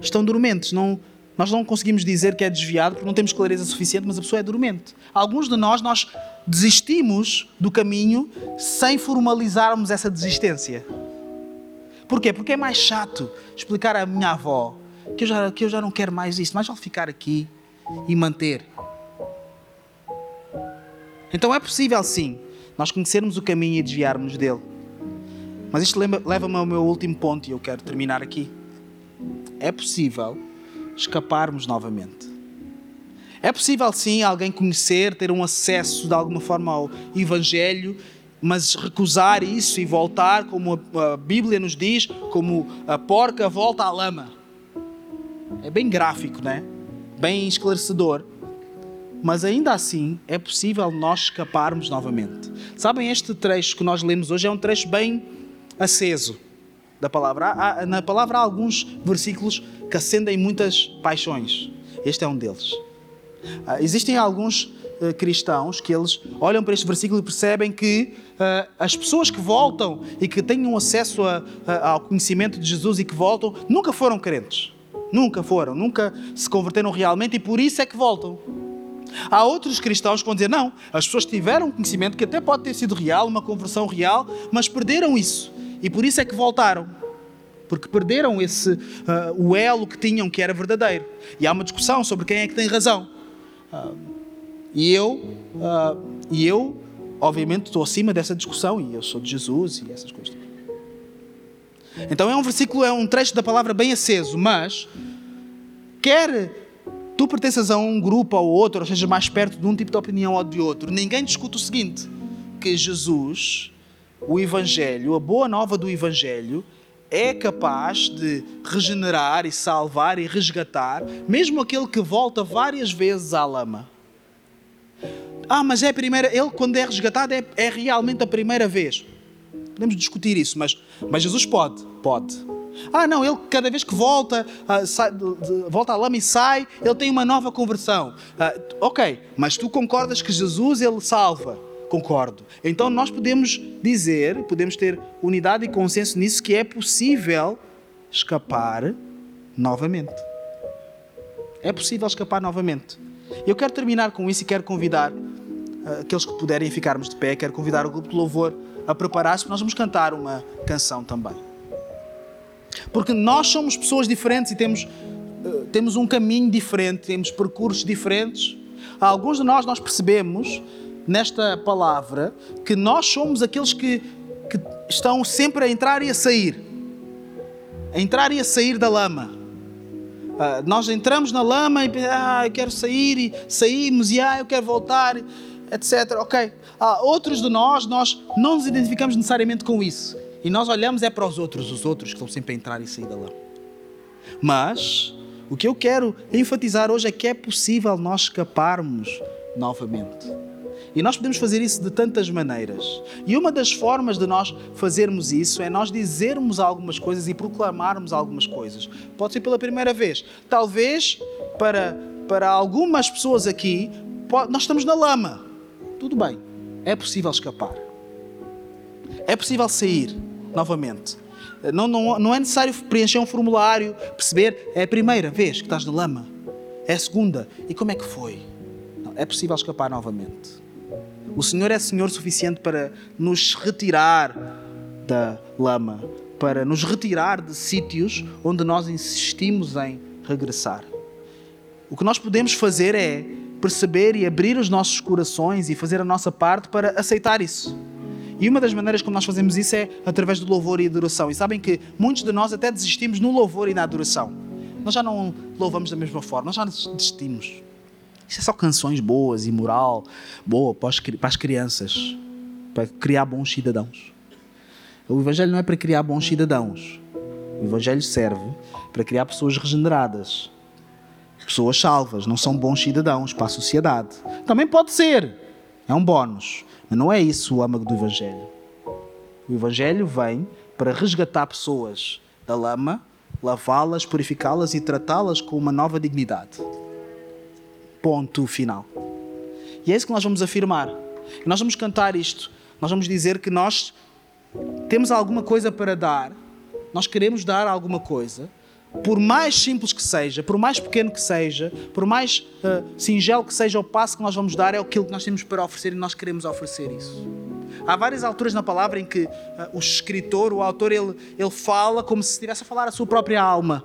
estão 0.00 0.24
dormentes, 0.24 0.72
não 0.72 0.98
nós 1.36 1.50
não 1.50 1.64
conseguimos 1.64 2.04
dizer 2.04 2.34
que 2.34 2.44
é 2.44 2.50
desviado 2.50 2.94
porque 2.94 3.06
não 3.06 3.12
temos 3.12 3.32
clareza 3.32 3.64
suficiente, 3.64 4.06
mas 4.06 4.18
a 4.18 4.22
pessoa 4.22 4.40
é 4.40 4.42
dormente. 4.42 4.94
Alguns 5.12 5.48
de 5.48 5.56
nós, 5.56 5.82
nós 5.82 6.08
desistimos 6.46 7.48
do 7.60 7.70
caminho 7.70 8.30
sem 8.58 8.96
formalizarmos 8.96 9.90
essa 9.90 10.10
desistência. 10.10 10.86
Porquê? 12.08 12.32
Porque 12.32 12.52
é 12.52 12.56
mais 12.56 12.78
chato 12.78 13.30
explicar 13.54 13.96
à 13.96 14.06
minha 14.06 14.30
avó 14.30 14.76
que 15.16 15.24
eu 15.24 15.28
já, 15.28 15.50
que 15.50 15.64
eu 15.64 15.68
já 15.68 15.80
não 15.80 15.90
quero 15.90 16.12
mais 16.12 16.38
isso, 16.38 16.52
mas 16.54 16.66
vale 16.66 16.80
ficar 16.80 17.08
aqui 17.08 17.46
e 18.08 18.16
manter. 18.16 18.64
Então 21.32 21.54
é 21.54 21.60
possível 21.60 22.02
sim 22.02 22.38
nós 22.78 22.90
conhecermos 22.90 23.36
o 23.36 23.42
caminho 23.42 23.76
e 23.76 23.82
desviarmos 23.82 24.36
dele. 24.36 24.60
Mas 25.70 25.82
isto 25.82 25.98
leva-me 25.98 26.56
ao 26.56 26.64
meu 26.64 26.82
último 26.84 27.14
ponto 27.14 27.48
e 27.48 27.50
eu 27.50 27.58
quero 27.58 27.82
terminar 27.82 28.22
aqui. 28.22 28.50
É 29.58 29.72
possível 29.72 30.45
escaparmos 30.96 31.66
novamente. 31.66 32.26
É 33.42 33.52
possível 33.52 33.92
sim 33.92 34.22
alguém 34.22 34.50
conhecer, 34.50 35.14
ter 35.14 35.30
um 35.30 35.44
acesso 35.44 36.08
de 36.08 36.14
alguma 36.14 36.40
forma 36.40 36.72
ao 36.72 36.90
Evangelho, 37.14 37.96
mas 38.40 38.74
recusar 38.74 39.42
isso 39.42 39.80
e 39.80 39.84
voltar, 39.84 40.44
como 40.44 40.80
a 40.94 41.16
Bíblia 41.16 41.60
nos 41.60 41.76
diz, 41.76 42.06
como 42.30 42.66
a 42.86 42.98
porca 42.98 43.48
volta 43.48 43.84
à 43.84 43.90
lama. 43.90 44.30
É 45.62 45.70
bem 45.70 45.88
gráfico, 45.88 46.42
né? 46.42 46.64
Bem 47.18 47.46
esclarecedor. 47.46 48.24
Mas 49.22 49.44
ainda 49.44 49.72
assim 49.72 50.18
é 50.26 50.38
possível 50.38 50.90
nós 50.90 51.20
escaparmos 51.20 51.88
novamente. 51.88 52.50
Sabem, 52.76 53.10
este 53.10 53.34
trecho 53.34 53.76
que 53.76 53.84
nós 53.84 54.02
lemos 54.02 54.30
hoje 54.30 54.46
é 54.46 54.50
um 54.50 54.58
trecho 54.58 54.88
bem 54.88 55.22
aceso 55.78 56.45
da 57.00 57.08
palavra. 57.08 57.46
Há, 57.46 57.86
na 57.86 58.02
palavra 58.02 58.38
há 58.38 58.40
alguns 58.40 58.84
versículos 59.04 59.62
que 59.90 59.96
acendem 59.96 60.36
muitas 60.36 60.86
paixões. 61.02 61.70
Este 62.04 62.24
é 62.24 62.28
um 62.28 62.36
deles. 62.36 62.72
Uh, 62.72 63.80
existem 63.80 64.16
alguns 64.16 64.64
uh, 65.00 65.14
cristãos 65.16 65.80
que 65.80 65.94
eles 65.94 66.20
olham 66.40 66.62
para 66.62 66.74
este 66.74 66.86
versículo 66.86 67.20
e 67.20 67.22
percebem 67.22 67.70
que 67.70 68.14
uh, 68.34 68.68
as 68.78 68.96
pessoas 68.96 69.30
que 69.30 69.40
voltam 69.40 70.00
e 70.20 70.26
que 70.26 70.42
um 70.58 70.76
acesso 70.76 71.22
a, 71.22 71.44
a, 71.66 71.90
ao 71.90 72.00
conhecimento 72.00 72.58
de 72.58 72.66
Jesus 72.66 72.98
e 72.98 73.04
que 73.04 73.14
voltam 73.14 73.54
nunca 73.68 73.92
foram 73.92 74.18
crentes. 74.18 74.72
Nunca 75.12 75.42
foram, 75.42 75.74
nunca 75.74 76.12
se 76.34 76.50
converteram 76.50 76.90
realmente 76.90 77.36
e 77.36 77.38
por 77.38 77.60
isso 77.60 77.80
é 77.80 77.86
que 77.86 77.96
voltam. 77.96 78.38
Há 79.30 79.44
outros 79.44 79.78
cristãos 79.78 80.20
que 80.20 80.26
vão 80.26 80.34
dizer: 80.34 80.48
não, 80.48 80.72
as 80.92 81.06
pessoas 81.06 81.24
tiveram 81.24 81.70
conhecimento 81.70 82.16
que 82.16 82.24
até 82.24 82.40
pode 82.40 82.64
ter 82.64 82.74
sido 82.74 82.94
real, 82.94 83.28
uma 83.28 83.40
conversão 83.40 83.86
real, 83.86 84.26
mas 84.50 84.68
perderam 84.68 85.16
isso 85.16 85.52
e 85.82 85.90
por 85.90 86.04
isso 86.04 86.20
é 86.20 86.24
que 86.24 86.34
voltaram. 86.34 86.88
Porque 87.68 87.88
perderam 87.88 88.40
esse 88.40 88.72
uh, 88.72 88.78
o 89.36 89.56
elo 89.56 89.86
que 89.86 89.98
tinham 89.98 90.30
que 90.30 90.40
era 90.40 90.54
verdadeiro. 90.54 91.04
E 91.40 91.46
há 91.46 91.52
uma 91.52 91.64
discussão 91.64 92.04
sobre 92.04 92.24
quem 92.24 92.38
é 92.38 92.48
que 92.48 92.54
tem 92.54 92.68
razão. 92.68 93.08
Uh, 93.72 93.96
e 94.72 94.92
eu, 94.92 95.14
uh, 95.54 96.00
e 96.30 96.46
eu, 96.46 96.76
obviamente, 97.20 97.66
estou 97.66 97.82
acima 97.82 98.14
dessa 98.14 98.34
discussão 98.36 98.80
e 98.80 98.94
eu 98.94 99.02
sou 99.02 99.20
de 99.20 99.30
Jesus 99.30 99.82
e 99.86 99.90
essas 99.90 100.12
coisas. 100.12 100.36
Então 102.10 102.30
é 102.30 102.36
um 102.36 102.42
versículo, 102.42 102.84
é 102.84 102.92
um 102.92 103.06
trecho 103.06 103.34
da 103.34 103.42
palavra 103.42 103.72
bem 103.72 103.90
aceso, 103.90 104.36
mas 104.36 104.86
quer 106.02 106.52
tu 107.16 107.26
pertenças 107.26 107.70
a 107.70 107.78
um 107.78 108.00
grupo 108.00 108.36
ou 108.36 108.48
outro, 108.48 108.80
ou 108.80 108.86
seja, 108.86 109.06
mais 109.06 109.28
perto 109.28 109.58
de 109.58 109.66
um 109.66 109.74
tipo 109.74 109.90
de 109.90 109.96
opinião 109.96 110.34
ou 110.34 110.44
de 110.44 110.60
outro, 110.60 110.90
ninguém 110.90 111.24
discute 111.24 111.56
o 111.56 111.58
seguinte: 111.58 112.08
que 112.60 112.76
Jesus 112.76 113.72
o 114.26 114.38
Evangelho, 114.40 115.14
a 115.14 115.20
boa 115.20 115.48
nova 115.48 115.78
do 115.78 115.88
Evangelho, 115.88 116.64
é 117.10 117.32
capaz 117.32 118.08
de 118.08 118.42
regenerar 118.64 119.46
e 119.46 119.52
salvar 119.52 120.18
e 120.18 120.26
resgatar, 120.26 121.02
mesmo 121.28 121.60
aquele 121.60 121.86
que 121.86 122.00
volta 122.00 122.42
várias 122.42 122.90
vezes 122.92 123.32
à 123.32 123.44
lama. 123.44 123.88
Ah, 125.48 125.62
mas 125.62 125.82
é 125.82 125.88
a 125.88 125.94
primeira, 125.94 126.36
ele 126.36 126.50
quando 126.50 126.76
é 126.76 126.84
resgatado 126.84 127.32
é, 127.32 127.44
é 127.56 127.68
realmente 127.68 128.22
a 128.22 128.26
primeira 128.26 128.66
vez. 128.66 129.04
Podemos 129.74 129.94
discutir 129.94 130.36
isso, 130.36 130.58
mas, 130.58 130.76
mas 131.08 131.22
Jesus 131.22 131.46
pode, 131.46 131.84
pode. 132.02 132.34
Ah, 132.92 133.06
não, 133.06 133.24
ele 133.24 133.36
cada 133.48 133.70
vez 133.70 133.84
que 133.84 133.94
volta, 133.94 134.44
uh, 134.68 134.86
sai, 134.86 135.10
volta 135.68 135.92
à 135.92 135.96
lama 135.96 136.16
e 136.16 136.20
sai, 136.20 136.66
ele 136.82 136.94
tem 136.94 137.10
uma 137.10 137.24
nova 137.24 137.52
conversão. 137.52 138.14
Uh, 138.34 138.76
ok, 138.80 139.20
mas 139.36 139.56
tu 139.56 139.70
concordas 139.70 140.20
que 140.20 140.32
Jesus 140.32 140.80
ele 140.80 141.00
salva? 141.00 141.65
Concordo. 141.88 142.44
Então 142.64 142.90
nós 142.90 143.10
podemos 143.10 143.60
dizer, 143.82 144.42
podemos 144.44 144.76
ter 144.76 144.98
unidade 145.22 145.64
e 145.64 145.68
consenso 145.68 146.18
nisso 146.18 146.42
que 146.42 146.54
é 146.54 146.64
possível 146.64 147.58
escapar 148.10 148.94
novamente. 149.56 150.14
É 151.62 151.72
possível 151.72 152.06
escapar 152.06 152.40
novamente. 152.40 152.98
Eu 153.46 153.56
quero 153.56 153.72
terminar 153.72 154.10
com 154.12 154.28
isso 154.28 154.42
e 154.42 154.44
quero 154.44 154.62
convidar 154.62 155.12
aqueles 156.00 156.24
que 156.24 156.32
puderem 156.34 156.70
ficarmos 156.70 157.08
de 157.08 157.16
pé, 157.16 157.36
quero 157.36 157.52
convidar 157.52 157.86
o 157.86 157.90
grupo 157.90 158.08
de 158.08 158.16
louvor 158.16 158.52
a 158.86 158.94
preparar-se, 158.94 159.44
porque 159.44 159.50
nós 159.50 159.60
vamos 159.60 159.74
cantar 159.74 160.12
uma 160.12 160.44
canção 160.66 161.02
também. 161.02 161.34
Porque 162.92 163.12
nós 163.12 163.48
somos 163.48 163.76
pessoas 163.76 164.06
diferentes 164.06 164.52
e 164.52 164.56
temos, 164.56 164.84
uh, 164.84 165.66
temos 165.72 165.96
um 165.96 166.06
caminho 166.06 166.50
diferente, 166.50 167.06
temos 167.06 167.30
percursos 167.30 167.84
diferentes. 167.84 168.56
Alguns 169.00 169.38
de 169.38 169.44
nós, 169.44 169.64
nós 169.64 169.80
percebemos 169.80 170.62
nesta 171.06 171.56
palavra 171.56 172.34
que 172.64 172.74
nós 172.74 173.06
somos 173.06 173.42
aqueles 173.42 173.72
que, 173.72 174.00
que 174.50 174.60
estão 174.88 175.22
sempre 175.24 175.64
a 175.64 175.68
entrar 175.68 176.02
e 176.02 176.10
a 176.10 176.14
sair. 176.14 176.60
A 177.92 178.00
entrar 178.00 178.32
e 178.32 178.40
a 178.40 178.44
sair 178.44 178.78
da 178.78 178.88
lama. 178.88 179.30
Uh, 180.36 180.66
nós 180.66 180.88
entramos 180.88 181.32
na 181.32 181.40
lama 181.40 181.84
e 181.84 181.90
ah, 182.10 182.42
eu 182.44 182.50
quero 182.50 182.70
sair 182.70 183.18
e 183.18 183.34
saímos 183.48 184.10
e 184.10 184.20
ah, 184.20 184.38
eu 184.38 184.44
quero 184.44 184.66
voltar, 184.66 185.16
etc. 185.16 186.16
Ok. 186.18 186.52
Uh, 186.78 187.06
outros 187.06 187.40
de 187.40 187.48
nós, 187.48 187.86
nós 187.86 188.22
não 188.36 188.56
nos 188.56 188.66
identificamos 188.66 189.16
necessariamente 189.16 189.64
com 189.64 189.82
isso. 189.82 190.16
E 190.44 190.50
nós 190.50 190.68
olhamos 190.68 191.02
é 191.02 191.08
para 191.08 191.26
os 191.26 191.38
outros, 191.38 191.72
os 191.72 191.86
outros 191.86 192.10
que 192.10 192.16
estão 192.16 192.28
sempre 192.28 192.52
a 192.52 192.56
entrar 192.56 192.80
e 192.82 192.86
sair 192.86 193.06
da 193.06 193.16
lama. 193.16 193.32
Mas 194.42 195.14
o 195.48 195.56
que 195.56 195.66
eu 195.66 195.74
quero 195.74 196.14
enfatizar 196.32 196.90
hoje 196.90 197.08
é 197.08 197.12
que 197.12 197.26
é 197.28 197.34
possível 197.34 197.96
nós 197.96 198.22
escaparmos 198.22 199.08
novamente. 199.56 200.26
E 200.96 201.02
nós 201.02 201.14
podemos 201.14 201.36
fazer 201.36 201.60
isso 201.60 201.82
de 201.82 201.90
tantas 201.90 202.30
maneiras. 202.30 203.02
E 203.26 203.36
uma 203.36 203.52
das 203.52 203.70
formas 203.70 204.16
de 204.16 204.26
nós 204.26 204.54
fazermos 204.74 205.30
isso 205.30 205.60
é 205.60 205.68
nós 205.68 205.92
dizermos 205.92 206.58
algumas 206.58 206.98
coisas 206.98 207.28
e 207.28 207.34
proclamarmos 207.34 208.14
algumas 208.14 208.46
coisas. 208.46 208.88
Pode 209.14 209.34
ser 209.34 209.40
pela 209.40 209.58
primeira 209.58 209.92
vez. 209.92 210.24
Talvez 210.48 211.20
para, 211.58 211.94
para 212.26 212.48
algumas 212.48 213.10
pessoas 213.10 213.46
aqui, 213.46 213.90
nós 214.48 214.62
estamos 214.62 214.86
na 214.86 214.94
lama. 214.94 215.44
Tudo 216.00 216.16
bem, 216.16 216.38
é 216.82 216.96
possível 216.96 217.30
escapar. 217.30 217.74
É 219.26 219.36
possível 219.36 219.68
sair 219.68 220.16
novamente. 220.54 221.18
Não, 221.74 221.86
não, 221.86 222.18
não 222.18 222.34
é 222.34 222.38
necessário 222.38 222.72
preencher 222.72 223.18
um 223.18 223.26
formulário, 223.26 223.94
perceber, 224.16 224.72
é 224.74 224.84
a 224.84 224.88
primeira 224.88 225.30
vez 225.30 225.58
que 225.58 225.66
estás 225.66 225.84
na 225.84 225.92
lama, 225.92 226.26
é 226.86 226.94
a 226.94 226.98
segunda, 226.98 227.46
e 227.68 227.74
como 227.74 227.90
é 227.90 227.94
que 227.94 228.04
foi? 228.04 228.40
Não, 229.04 229.12
é 229.14 229.26
possível 229.26 229.54
escapar 229.54 229.90
novamente. 229.90 230.65
O 231.36 231.42
Senhor 231.42 231.70
é 231.70 231.78
Senhor 231.78 232.10
suficiente 232.10 232.60
para 232.60 232.90
nos 233.18 233.54
retirar 233.54 234.34
da 235.06 235.38
lama, 235.58 236.02
para 236.40 236.64
nos 236.64 236.82
retirar 236.82 237.42
de 237.42 237.54
sítios 237.54 238.24
onde 238.42 238.64
nós 238.64 238.88
insistimos 238.88 239.76
em 239.76 240.00
regressar. 240.26 240.82
O 241.90 241.96
que 241.96 242.02
nós 242.02 242.18
podemos 242.18 242.54
fazer 242.54 242.94
é 242.94 243.22
perceber 243.60 244.16
e 244.16 244.24
abrir 244.24 244.56
os 244.56 244.70
nossos 244.70 244.98
corações 244.98 245.68
e 245.68 245.74
fazer 245.74 246.00
a 246.00 246.04
nossa 246.06 246.32
parte 246.32 246.70
para 246.70 246.98
aceitar 246.98 247.42
isso. 247.42 247.78
E 248.40 248.48
uma 248.48 248.58
das 248.58 248.72
maneiras 248.72 249.02
como 249.02 249.12
nós 249.12 249.24
fazemos 249.26 249.58
isso 249.58 249.76
é 249.76 249.90
através 250.06 250.40
do 250.40 250.46
louvor 250.46 250.80
e 250.80 250.86
adoração. 250.86 251.30
E 251.30 251.34
sabem 251.34 251.60
que 251.60 251.78
muitos 251.98 252.22
de 252.22 252.32
nós 252.32 252.50
até 252.54 252.72
desistimos 252.72 253.20
no 253.20 253.30
louvor 253.30 253.68
e 253.68 253.74
na 253.74 253.82
adoração. 253.82 254.32
Nós 254.82 254.94
já 254.94 255.02
não 255.02 255.34
louvamos 255.58 255.90
da 255.90 255.96
mesma 255.96 256.22
forma, 256.22 256.46
nós 256.46 256.54
já 256.54 256.64
desistimos. 256.64 257.65
Isso 258.28 258.40
é 258.40 258.42
só 258.42 258.52
canções 258.52 259.00
boas 259.00 259.46
e 259.46 259.52
moral 259.52 260.04
boa 260.44 260.74
para 260.74 260.88
as 261.22 261.36
crianças, 261.36 262.16
para 262.74 262.86
criar 262.86 263.24
bons 263.24 263.52
cidadãos. 263.52 264.12
O 265.08 265.20
Evangelho 265.20 265.52
não 265.52 265.58
é 265.58 265.62
para 265.62 265.76
criar 265.76 266.02
bons 266.02 266.26
cidadãos. 266.26 267.00
O 267.60 267.64
Evangelho 267.64 268.02
serve 268.02 268.44
para 268.92 269.04
criar 269.04 269.24
pessoas 269.24 269.56
regeneradas, 269.56 270.50
pessoas 271.44 271.80
salvas, 271.80 272.26
não 272.26 272.36
são 272.36 272.56
bons 272.56 272.82
cidadãos 272.82 273.32
para 273.32 273.46
a 273.46 273.48
sociedade. 273.48 274.16
Também 274.44 274.66
pode 274.66 274.90
ser, 274.90 275.32
é 275.88 275.94
um 275.94 276.04
bónus, 276.04 276.64
mas 276.90 276.98
não 276.98 277.12
é 277.12 277.20
isso 277.20 277.56
o 277.56 277.62
âmago 277.62 277.84
do 277.84 277.94
Evangelho. 277.94 278.48
O 279.48 279.54
Evangelho 279.54 280.06
vem 280.06 280.46
para 280.76 280.92
resgatar 280.92 281.46
pessoas 281.46 282.20
da 282.44 282.56
lama, 282.56 283.00
lavá-las, 283.40 284.04
purificá-las 284.04 284.74
e 284.74 284.80
tratá-las 284.80 285.40
com 285.40 285.56
uma 285.56 285.70
nova 285.70 286.00
dignidade 286.00 286.60
ponto 288.06 288.46
final. 288.46 288.86
E 289.84 289.92
é 289.92 289.96
isso 289.96 290.06
que 290.06 290.12
nós 290.12 290.22
vamos 290.22 290.40
afirmar. 290.40 290.88
Nós 291.44 291.58
vamos 291.58 291.74
cantar 291.74 292.14
isto. 292.14 292.52
Nós 292.80 292.88
vamos 292.88 293.08
dizer 293.08 293.40
que 293.40 293.50
nós 293.50 293.92
temos 294.88 295.10
alguma 295.10 295.42
coisa 295.42 295.72
para 295.72 295.96
dar, 295.96 296.30
nós 296.94 297.08
queremos 297.08 297.44
dar 297.44 297.66
alguma 297.66 297.98
coisa, 297.98 298.48
por 299.02 299.18
mais 299.18 299.56
simples 299.56 299.92
que 299.92 300.00
seja, 300.00 300.40
por 300.40 300.56
mais 300.56 300.78
pequeno 300.78 301.10
que 301.10 301.20
seja, 301.20 301.72
por 301.92 302.06
mais 302.06 302.46
uh, 302.62 302.88
singelo 302.96 303.42
que 303.42 303.52
seja 303.52 303.80
o 303.80 303.82
passo 303.82 304.16
que 304.16 304.22
nós 304.22 304.36
vamos 304.36 304.54
dar, 304.54 304.72
é 304.72 304.78
aquilo 304.78 305.04
que 305.04 305.10
nós 305.10 305.24
temos 305.24 305.42
para 305.42 305.64
oferecer 305.64 305.92
e 305.92 305.96
nós 305.96 306.14
queremos 306.14 306.44
oferecer 306.44 306.92
isso. 306.92 307.26
Há 307.88 307.96
várias 307.96 308.22
alturas 308.22 308.54
na 308.54 308.62
palavra 308.62 309.00
em 309.00 309.04
que 309.04 309.24
uh, 309.24 309.30
o 309.72 309.80
escritor, 309.80 310.52
o 310.52 310.62
autor, 310.62 310.92
ele, 310.92 311.16
ele 311.36 311.50
fala 311.50 312.04
como 312.04 312.22
se 312.22 312.34
estivesse 312.34 312.62
a 312.62 312.66
falar 312.66 312.86
a 312.86 312.92
sua 312.92 313.04
própria 313.04 313.42
alma. 313.42 313.84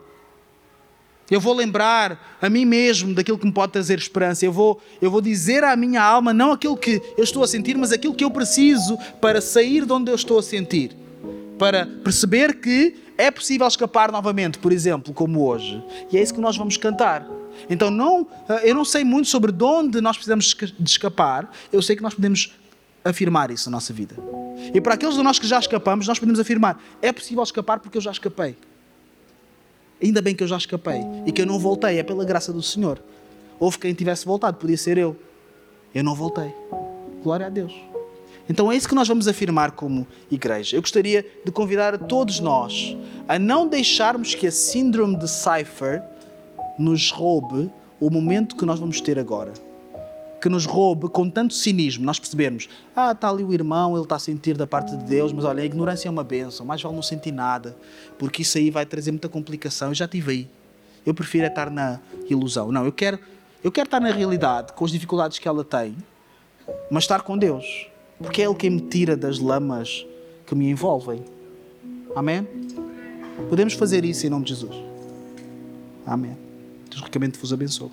Eu 1.32 1.40
vou 1.40 1.54
lembrar 1.54 2.38
a 2.42 2.50
mim 2.50 2.66
mesmo 2.66 3.16
daquilo 3.16 3.40
que 3.40 3.46
me 3.46 3.54
pode 3.54 3.72
trazer 3.72 3.98
esperança. 3.98 4.46
Eu 4.46 4.52
vou, 4.52 4.82
eu 5.02 5.10
vou 5.10 5.22
dizer 5.22 5.64
à 5.64 5.78
minha 5.78 6.04
alma 6.04 6.34
não 6.34 6.52
aquilo 6.52 6.76
que 6.76 7.02
eu 7.18 7.24
estou 7.24 7.42
a 7.42 7.48
sentir, 7.48 7.78
mas 7.78 7.94
aquilo 7.94 8.14
que 8.14 8.26
eu 8.26 8.30
preciso 8.30 8.98
para 9.22 9.40
sair 9.40 9.86
de 9.86 9.94
onde 9.94 10.12
eu 10.12 10.16
estou 10.16 10.38
a 10.38 10.44
sentir. 10.44 10.92
Para 11.58 11.86
perceber 11.86 12.60
que 12.60 12.98
é 13.18 13.32
possível 13.32 13.66
escapar 13.66 14.12
novamente, 14.12 14.60
por 14.60 14.74
exemplo, 14.74 15.14
como 15.14 15.48
hoje. 15.48 15.82
E 16.12 16.18
é 16.18 16.22
isso 16.22 16.34
que 16.34 16.42
nós 16.42 16.58
vamos 16.58 16.76
cantar. 16.76 17.26
Então, 17.70 17.90
não, 17.90 18.28
eh, 18.50 18.72
eu 18.72 18.76
não 18.76 18.84
sei 18.84 19.06
muito 19.06 19.30
sobre 19.30 19.54
de 19.54 19.64
onde 19.64 20.02
nós 20.02 20.18
precisamos 20.18 20.54
de 20.78 20.90
escapar, 20.90 21.50
eu 21.72 21.82
sei 21.82 21.96
que 21.96 22.02
nós 22.02 22.14
podemos 22.14 22.54
afirmar 23.06 23.52
isso 23.52 23.70
na 23.70 23.78
nossa 23.78 23.94
vida. 23.94 24.16
E 24.74 24.82
para 24.82 24.96
aqueles 24.96 25.16
de 25.16 25.24
nós 25.24 25.40
que 25.40 25.48
já 25.48 25.60
escapamos, 25.60 26.08
nós 26.08 26.20
podemos 26.20 26.42
afirmar: 26.42 26.82
é 27.02 27.14
possível 27.14 27.44
escapar 27.44 27.80
porque 27.80 27.98
eu 27.98 28.02
já 28.02 28.12
escapei. 28.12 28.58
Ainda 30.02 30.22
bem 30.22 30.36
que 30.36 30.44
eu 30.44 30.48
já 30.48 30.58
escapei 30.58 31.02
e 31.26 31.32
que 31.32 31.42
eu 31.42 31.46
não 31.46 31.60
voltei, 31.60 32.00
é 32.00 32.04
pela 32.04 32.26
graça 32.26 32.52
do 32.52 32.62
Senhor. 32.62 33.02
Houve 33.60 33.78
quem 33.78 33.94
tivesse 33.94 34.26
voltado, 34.26 34.58
podia 34.58 34.78
ser 34.78 34.98
eu. 34.98 35.16
Eu 35.94 36.04
não 36.04 36.16
voltei. 36.16 36.54
Glória 37.24 37.46
a 37.46 37.50
Deus. 37.50 37.74
Então 38.50 38.72
é 38.72 38.76
isso 38.76 38.90
que 38.90 38.96
nós 38.96 39.08
vamos 39.08 39.28
afirmar 39.28 39.72
como 39.72 40.08
igreja. 40.30 40.76
Eu 40.76 40.82
gostaria 40.82 41.26
de 41.46 41.52
convidar 41.52 41.94
a 41.94 41.98
todos 41.98 42.40
nós 42.40 42.98
a 43.28 43.38
não 43.38 43.68
deixarmos 43.68 44.34
que 44.34 44.48
a 44.48 44.52
síndrome 44.52 45.16
de 45.18 45.30
Cypher 45.30 46.02
nos 46.78 47.12
roube 47.12 47.70
o 48.00 48.10
momento 48.10 48.56
que 48.56 48.66
nós 48.66 48.80
vamos 48.80 49.00
ter 49.00 49.20
agora 49.20 49.54
que 50.42 50.50
nos 50.50 50.66
roube 50.66 51.08
com 51.08 51.30
tanto 51.30 51.54
cinismo, 51.54 52.04
nós 52.04 52.20
percebemos, 52.20 52.68
ah, 52.96 53.12
está 53.12 53.30
ali 53.30 53.44
o 53.44 53.54
irmão, 53.54 53.94
ele 53.94 54.04
está 54.04 54.16
a 54.16 54.20
sentir 54.20 54.58
da 54.58 54.66
parte 54.66 54.98
de 54.98 55.04
Deus, 55.04 55.32
mas 55.32 55.46
olha, 55.46 55.62
a 55.62 55.66
ignorância 55.66 56.08
é 56.08 56.12
uma 56.12 56.24
benção, 56.24 56.66
mais 56.66 56.82
vale 56.82 56.96
não 56.96 57.04
sentir 57.04 57.32
nada, 57.32 57.78
porque 58.18 58.42
isso 58.42 58.58
aí 58.58 58.72
vai 58.72 58.86
trazer 58.86 59.12
muita 59.12 59.30
complicação. 59.30 59.90
Eu 59.90 59.94
já 59.94 60.08
tive 60.08 60.32
aí. 60.32 60.50
Eu 61.06 61.14
prefiro 61.14 61.46
é 61.46 61.48
estar 61.48 61.70
na 61.70 62.00
ilusão. 62.30 62.72
Não, 62.72 62.86
eu 62.86 62.92
quero, 62.92 63.20
eu 63.64 63.72
quero 63.72 63.88
estar 63.88 64.00
na 64.00 64.12
realidade, 64.12 64.74
com 64.74 64.84
as 64.84 64.92
dificuldades 64.92 65.38
que 65.38 65.48
ela 65.48 65.64
tem, 65.64 65.96
mas 66.90 67.04
estar 67.04 67.22
com 67.22 67.38
Deus, 67.38 67.88
porque 68.18 68.42
é 68.42 68.46
Ele 68.46 68.56
quem 68.56 68.72
me 68.72 68.82
tira 68.82 69.16
das 69.16 69.38
lamas 69.38 70.06
que 70.46 70.56
me 70.56 70.70
envolvem. 70.70 71.24
Amém? 72.16 72.48
Podemos 73.48 73.74
fazer 73.74 74.04
isso 74.04 74.26
em 74.26 74.30
nome 74.30 74.46
de 74.46 74.54
Jesus. 74.54 74.76
Amém. 76.06 76.38
Deus 76.90 77.02
ricamente 77.04 77.38
vos 77.38 77.54
abençoe. 77.54 77.92